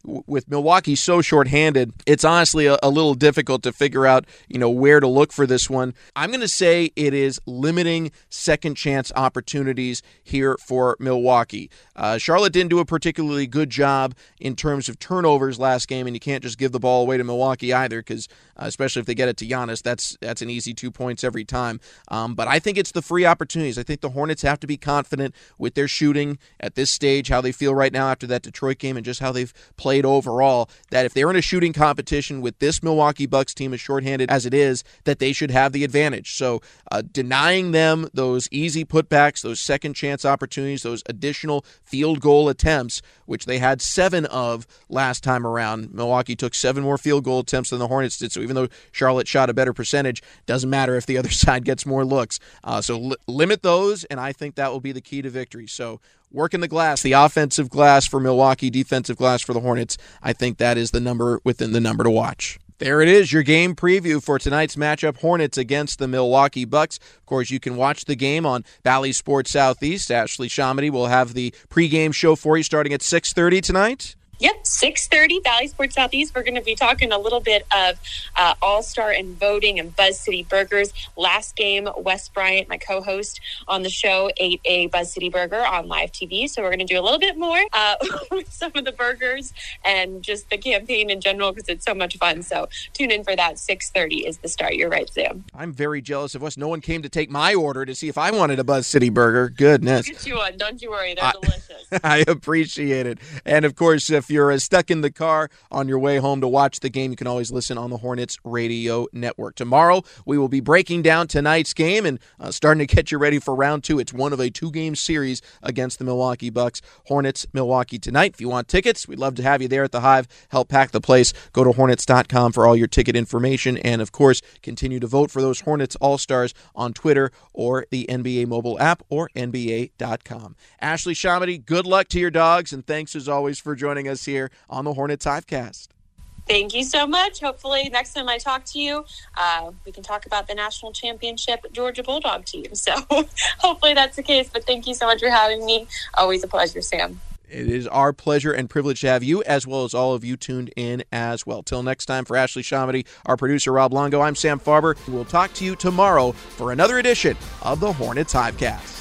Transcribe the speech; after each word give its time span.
with 0.04 0.50
Milwaukee 0.50 0.96
so 0.96 1.22
shorthanded, 1.22 1.94
it's 2.06 2.24
honestly 2.24 2.66
a, 2.66 2.78
a 2.82 2.90
little 2.90 3.14
difficult 3.14 3.64
to 3.64 3.72
figure 3.72 4.06
out, 4.06 4.26
you 4.48 4.58
know, 4.58 4.70
where 4.70 5.00
to 5.00 5.08
look 5.08 5.32
for 5.32 5.46
this 5.46 5.70
one. 5.70 5.81
I'm 6.16 6.30
going 6.30 6.42
to 6.42 6.48
say 6.48 6.92
it 6.96 7.14
is 7.14 7.40
limiting 7.46 8.12
second 8.30 8.76
chance 8.76 9.12
opportunities 9.16 10.02
here 10.24 10.58
for 10.66 10.96
Milwaukee. 11.00 11.70
Uh, 11.96 12.18
Charlotte 12.18 12.54
didn't 12.54 12.70
do 12.70 12.80
a 12.80 12.86
particularly 12.86 13.48
good 13.48 13.70
job 13.70 14.16
in 14.40 14.56
terms 14.56 14.90
of 14.90 15.00
turnovers 15.00 15.60
last 15.60 15.88
game, 15.88 16.08
and 16.08 16.16
you 16.16 16.20
can't 16.20 16.44
just 16.44 16.58
give 16.58 16.72
the 16.72 16.80
ball 16.80 17.02
away 17.04 17.18
to 17.18 17.24
Milwaukee 17.24 17.74
either, 17.74 18.00
because 18.00 18.28
uh, 18.58 18.66
especially 18.66 19.00
if 19.00 19.06
they 19.06 19.16
get 19.16 19.30
it 19.30 19.38
to 19.38 19.48
Giannis, 19.48 19.82
that's 19.82 20.18
that's 20.22 20.42
an 20.42 20.50
easy 20.50 20.74
two 20.74 20.92
points 20.92 21.24
every 21.24 21.46
time. 21.46 21.80
Um, 22.10 22.36
but 22.36 22.48
I 22.48 22.60
think 22.60 22.78
it's 22.78 22.92
the 22.92 23.02
free 23.02 23.26
opportunities. 23.26 23.78
I 23.78 23.84
think 23.84 24.02
the 24.02 24.10
Hornets 24.10 24.42
have 24.44 24.60
to 24.62 24.68
be 24.68 24.78
confident 24.78 25.36
with 25.58 25.76
their 25.76 25.88
shooting 25.88 26.38
at 26.60 26.76
this 26.76 26.92
stage, 26.92 27.30
how 27.30 27.42
they 27.42 27.52
feel 27.52 27.74
right 27.74 27.94
now 27.94 28.10
after 28.10 28.28
that 28.28 28.42
Detroit 28.42 28.78
game, 28.78 28.98
and 28.98 29.06
just 29.06 29.20
how 29.20 29.32
they've 29.32 29.54
played 29.78 30.06
overall. 30.06 30.70
That 30.92 31.06
if 31.06 31.14
they're 31.14 31.30
in 31.30 31.36
a 31.36 31.42
shooting 31.42 31.74
competition 31.74 32.42
with 32.42 32.60
this 32.60 32.84
Milwaukee 32.84 33.26
Bucks 33.26 33.54
team 33.54 33.74
as 33.74 33.80
shorthanded 33.80 34.30
as 34.30 34.46
it 34.46 34.54
is, 34.54 34.84
that 35.06 35.20
they 35.20 35.34
should 35.34 35.52
have 35.52 35.71
the 35.74 35.84
advantage. 35.84 36.36
So 36.36 36.62
uh, 36.92 37.02
denying 37.02 37.72
them 37.72 38.10
those 38.14 38.48
easy 38.52 38.86
putbacks, 38.86 39.42
those 39.42 39.60
second 39.60 39.94
chance 39.94 40.26
opportunities, 40.26 40.84
those 40.84 41.04
additional 41.08 41.66
field 41.84 42.20
goal 42.20 42.50
attempts, 42.50 43.02
which 43.26 43.46
they 43.46 43.60
had 43.60 43.82
seven 43.82 44.26
of 44.26 44.68
last 44.90 45.24
time 45.24 45.46
around. 45.46 45.94
Milwaukee 45.94 46.36
took 46.36 46.54
seven 46.54 46.84
more 46.84 46.98
field 46.98 47.24
goal 47.24 47.40
attempts 47.40 47.70
than 47.70 47.80
the 47.80 47.88
Hornets 47.88 48.18
did. 48.18 48.32
So 48.32 48.42
even 48.42 48.56
though 48.56 48.68
Charlotte 48.92 49.28
shot 49.28 49.50
a 49.50 49.54
better 49.54 49.74
percentage, 49.74 50.22
doesn't 50.46 50.70
matter 50.70 50.96
if 50.96 51.06
the 51.06 51.18
other 51.20 51.30
side 51.30 51.66
gets 51.66 51.86
more 51.86 52.06
looks. 52.06 52.40
Uh, 52.64 52.82
so 52.82 52.98
li- 52.98 53.16
limit 53.28 53.64
those, 53.64 54.04
and 54.06 54.20
I 54.20 54.34
think 54.34 54.56
that 54.56 54.72
will 54.72 54.80
be 54.80 54.92
the 54.92 55.02
key 55.02 55.22
to 55.22 55.30
victory. 55.30 55.68
So 55.68 56.00
working 56.32 56.62
the 56.62 56.68
glass, 56.68 57.02
the 57.02 57.14
offensive 57.14 57.70
glass 57.70 58.08
for 58.08 58.20
Milwaukee, 58.20 58.70
defensive 58.70 59.18
glass 59.18 59.42
for 59.42 59.54
the 59.54 59.60
Hornets. 59.60 59.98
I 60.22 60.34
think 60.34 60.58
that 60.58 60.78
is 60.78 60.92
the 60.92 61.00
number 61.00 61.42
within 61.44 61.74
the 61.74 61.82
number 61.82 62.04
to 62.04 62.10
watch. 62.10 62.60
There 62.82 63.00
it 63.00 63.10
is, 63.10 63.32
your 63.32 63.44
game 63.44 63.76
preview 63.76 64.24
for 64.24 64.40
tonight's 64.40 64.76
matchup 64.76 65.18
Hornets 65.18 65.56
against 65.56 66.00
the 66.00 66.08
Milwaukee 66.08 66.66
Bucks. 66.66 66.98
Of 66.98 67.28
course, 67.28 67.52
you 67.52 67.60
can 67.60 67.76
watch 67.76 68.06
the 68.06 68.16
game 68.16 68.44
on 68.44 68.66
Bally 68.82 69.12
Sports 69.12 69.52
Southeast. 69.52 70.10
Ashley 70.10 70.50
ShahAhmadi 70.50 70.90
will 70.90 71.06
have 71.06 71.36
the 71.36 71.54
pregame 71.70 72.12
show 72.12 72.36
for 72.36 72.58
you 72.58 72.64
starting 72.64 72.92
at 72.92 73.04
6:30 73.04 73.62
tonight. 73.62 74.16
Yep, 74.42 74.64
6.30, 74.64 75.44
Bally 75.44 75.68
Sports 75.68 75.94
Southeast. 75.94 76.34
We're 76.34 76.42
going 76.42 76.56
to 76.56 76.64
be 76.64 76.74
talking 76.74 77.12
a 77.12 77.20
little 77.20 77.42
bit 77.42 77.64
of 77.78 78.00
uh, 78.36 78.56
All-Star 78.60 79.12
and 79.12 79.40
voting 79.40 79.80
and 79.80 79.96
Buzz 79.96 80.20
City 80.20 80.42
Burgers. 80.42 80.92
Last 81.16 81.56
game, 81.56 81.88
Wes 81.96 82.28
Bryant, 82.28 82.68
my 82.68 82.80
co-host 82.80 83.40
on 83.68 83.84
the 83.84 83.90
show, 83.92 84.32
ate 84.38 84.60
a 84.66 84.88
Buzz 84.88 85.14
City 85.14 85.30
Burger 85.30 85.64
on 85.64 85.88
live 85.88 86.12
TV. 86.12 86.50
So 86.50 86.64
we're 86.64 86.70
going 86.70 86.80
to 86.80 86.92
do 86.92 87.00
a 87.00 87.04
little 87.04 87.20
bit 87.20 87.38
more 87.38 87.60
uh, 87.72 87.98
with 88.32 88.52
some 88.52 88.72
of 88.74 88.84
the 88.84 88.92
burgers 88.92 89.54
and 89.86 90.24
just 90.24 90.50
the 90.50 90.58
campaign 90.58 91.12
in 91.12 91.22
general 91.22 91.52
because 91.52 91.70
it's 91.70 91.86
so 91.86 91.94
much 91.94 92.18
fun. 92.18 92.42
So 92.42 92.68
tune 92.94 93.12
in 93.12 93.24
for 93.24 93.36
that. 93.36 93.58
6.30 93.58 94.26
is 94.28 94.40
the 94.40 94.48
start. 94.48 94.74
You're 94.74 94.90
right, 94.90 95.08
Sam. 95.14 95.44
I'm 95.54 95.72
very 95.72 96.02
jealous 96.02 96.34
of 96.34 96.44
us. 96.44 96.58
No 96.58 96.68
one 96.68 96.82
came 96.82 97.04
to 97.04 97.10
take 97.10 97.30
my 97.30 97.54
order 97.54 97.86
to 97.86 97.94
see 97.94 98.08
if 98.08 98.18
I 98.18 98.32
wanted 98.32 98.58
a 98.58 98.64
Buzz 98.64 98.88
City 98.88 99.10
Burger. 99.10 99.50
Goodness. 99.50 100.08
I'll 100.10 100.16
get 100.16 100.26
you 100.26 100.38
one. 100.38 100.58
Don't 100.58 100.82
you 100.82 100.90
worry. 100.90 101.14
They're 101.14 101.32
delicious. 101.40 101.88
I 102.04 102.24
appreciate 102.28 103.06
it. 103.06 103.20
And 103.46 103.66
of 103.66 103.76
course, 103.76 104.10
if 104.10 104.31
you're 104.32 104.52
uh, 104.52 104.58
stuck 104.58 104.90
in 104.90 105.02
the 105.02 105.12
car 105.12 105.50
on 105.70 105.88
your 105.88 106.00
way 106.00 106.18
home 106.18 106.42
to 106.42 106.48
watch 106.48 106.80
the 106.80 106.90
game, 106.90 107.12
you 107.12 107.18
can 107.18 107.28
always 107.28 107.52
listen 107.52 107.78
on 107.78 107.90
the 107.90 107.98
Hornets 107.98 108.38
Radio 108.44 109.08
Network. 109.14 109.56
Tomorrow, 109.56 110.04
we 110.26 110.38
will 110.38 110.48
be 110.48 110.60
breaking 110.60 111.02
down 111.02 111.28
tonight's 111.28 111.74
game 111.74 112.06
and 112.06 112.20
uh, 112.40 112.52
starting 112.52 112.86
to 112.86 112.96
get 112.96 113.12
you 113.12 113.18
ready 113.18 113.40
for 113.40 113.54
round 113.56 113.84
two. 113.84 114.00
It's 114.00 114.14
one 114.14 114.34
of 114.34 114.40
a 114.40 114.50
two 114.50 114.72
game 114.72 114.96
series 114.96 115.42
against 115.62 116.00
the 116.00 116.06
Milwaukee 116.06 116.50
Bucks. 116.50 116.82
Hornets, 117.08 117.46
Milwaukee 117.54 118.00
tonight. 118.00 118.34
If 118.34 118.42
you 118.42 118.50
want 118.50 118.68
tickets, 118.68 119.08
we'd 119.08 119.20
love 119.20 119.36
to 119.36 119.44
have 119.44 119.62
you 119.62 119.68
there 119.68 119.84
at 119.84 119.92
the 119.92 120.02
Hive. 120.02 120.28
Help 120.50 120.70
pack 120.70 120.92
the 120.92 121.02
place. 121.02 121.34
Go 121.54 121.64
to 121.64 121.72
hornets.com 121.72 122.52
for 122.52 122.66
all 122.66 122.76
your 122.76 122.88
ticket 122.88 123.16
information. 123.16 123.78
And 123.78 124.02
of 124.02 124.12
course, 124.12 124.42
continue 124.62 125.00
to 125.00 125.08
vote 125.08 125.32
for 125.32 125.42
those 125.42 125.62
Hornets 125.62 125.96
All 125.98 126.18
Stars 126.18 126.54
on 126.76 126.94
Twitter 126.94 127.32
or 127.54 127.86
the 127.90 128.06
NBA 128.10 128.48
mobile 128.48 128.80
app 128.80 129.04
or 129.10 129.30
NBA.com. 129.36 130.56
Ashley 130.80 131.14
ShahAhmadi, 131.14 131.66
good 131.66 131.86
luck 131.86 132.08
to 132.10 132.20
your 132.20 132.32
dogs, 132.32 132.74
and 132.74 132.86
thanks 132.86 133.16
as 133.16 133.28
always 133.28 133.60
for 133.60 133.76
joining 133.76 134.08
us 134.22 134.26
here 134.26 134.52
on 134.70 134.86
the 134.86 134.94
Hornets 134.94 135.26
Hivecast. 135.26 135.88
Thank 136.48 136.74
you 136.74 136.84
so 136.84 137.06
much. 137.06 137.40
Hopefully, 137.40 137.90
next 137.92 138.14
time 138.14 138.28
I 138.28 138.38
talk 138.38 138.66
to 138.66 138.80
you, 138.80 139.06
uh, 139.36 139.72
we 139.86 139.92
can 139.92 140.04
talk 140.04 140.26
about 140.26 140.48
the 140.48 140.56
national 140.56 140.92
championship 140.92 141.66
Georgia 141.72 142.04
Bulldog 142.04 142.46
team. 142.46 142.66
So, 142.82 142.94
hopefully, 143.60 143.94
that's 143.94 144.16
the 144.16 144.24
case. 144.24 144.50
But 144.52 144.66
thank 144.66 144.88
you 144.88 144.96
so 144.96 145.06
much 145.06 145.20
for 145.20 145.30
having 145.30 145.66
me. 145.66 145.88
Always 146.16 146.44
a 146.44 146.48
pleasure, 146.48 146.82
Sam. 146.82 147.20
It 147.48 147.68
is 147.68 147.86
our 147.88 148.12
pleasure 148.12 148.52
and 148.52 148.70
privilege 148.70 149.02
to 149.02 149.08
have 149.08 149.24
you, 149.24 149.44
as 149.44 149.68
well 149.68 149.84
as 149.84 149.94
all 149.94 150.14
of 150.14 150.24
you 150.24 150.36
tuned 150.36 150.74
in 150.76 151.04
as 151.12 151.46
well. 151.46 151.62
Till 151.64 151.84
next 151.84 152.06
time, 152.08 152.26
for 152.26 152.36
Ashley 152.36 152.64
ShahAhmadi, 152.64 153.06
our 153.26 153.38
producer 153.38 153.72
Rob 153.72 153.94
Longo, 153.94 154.22
I'm 154.22 154.36
Sam 154.36 154.60
Farber. 154.60 154.98
We'll 155.08 155.26
talk 155.26 155.54
to 155.56 155.66
you 155.66 155.76
tomorrow 155.76 156.32
for 156.32 156.72
another 156.72 156.98
edition 156.98 157.38
of 157.62 157.80
the 157.80 157.94
Hornets 157.94 158.34
Hivecast. 158.34 159.01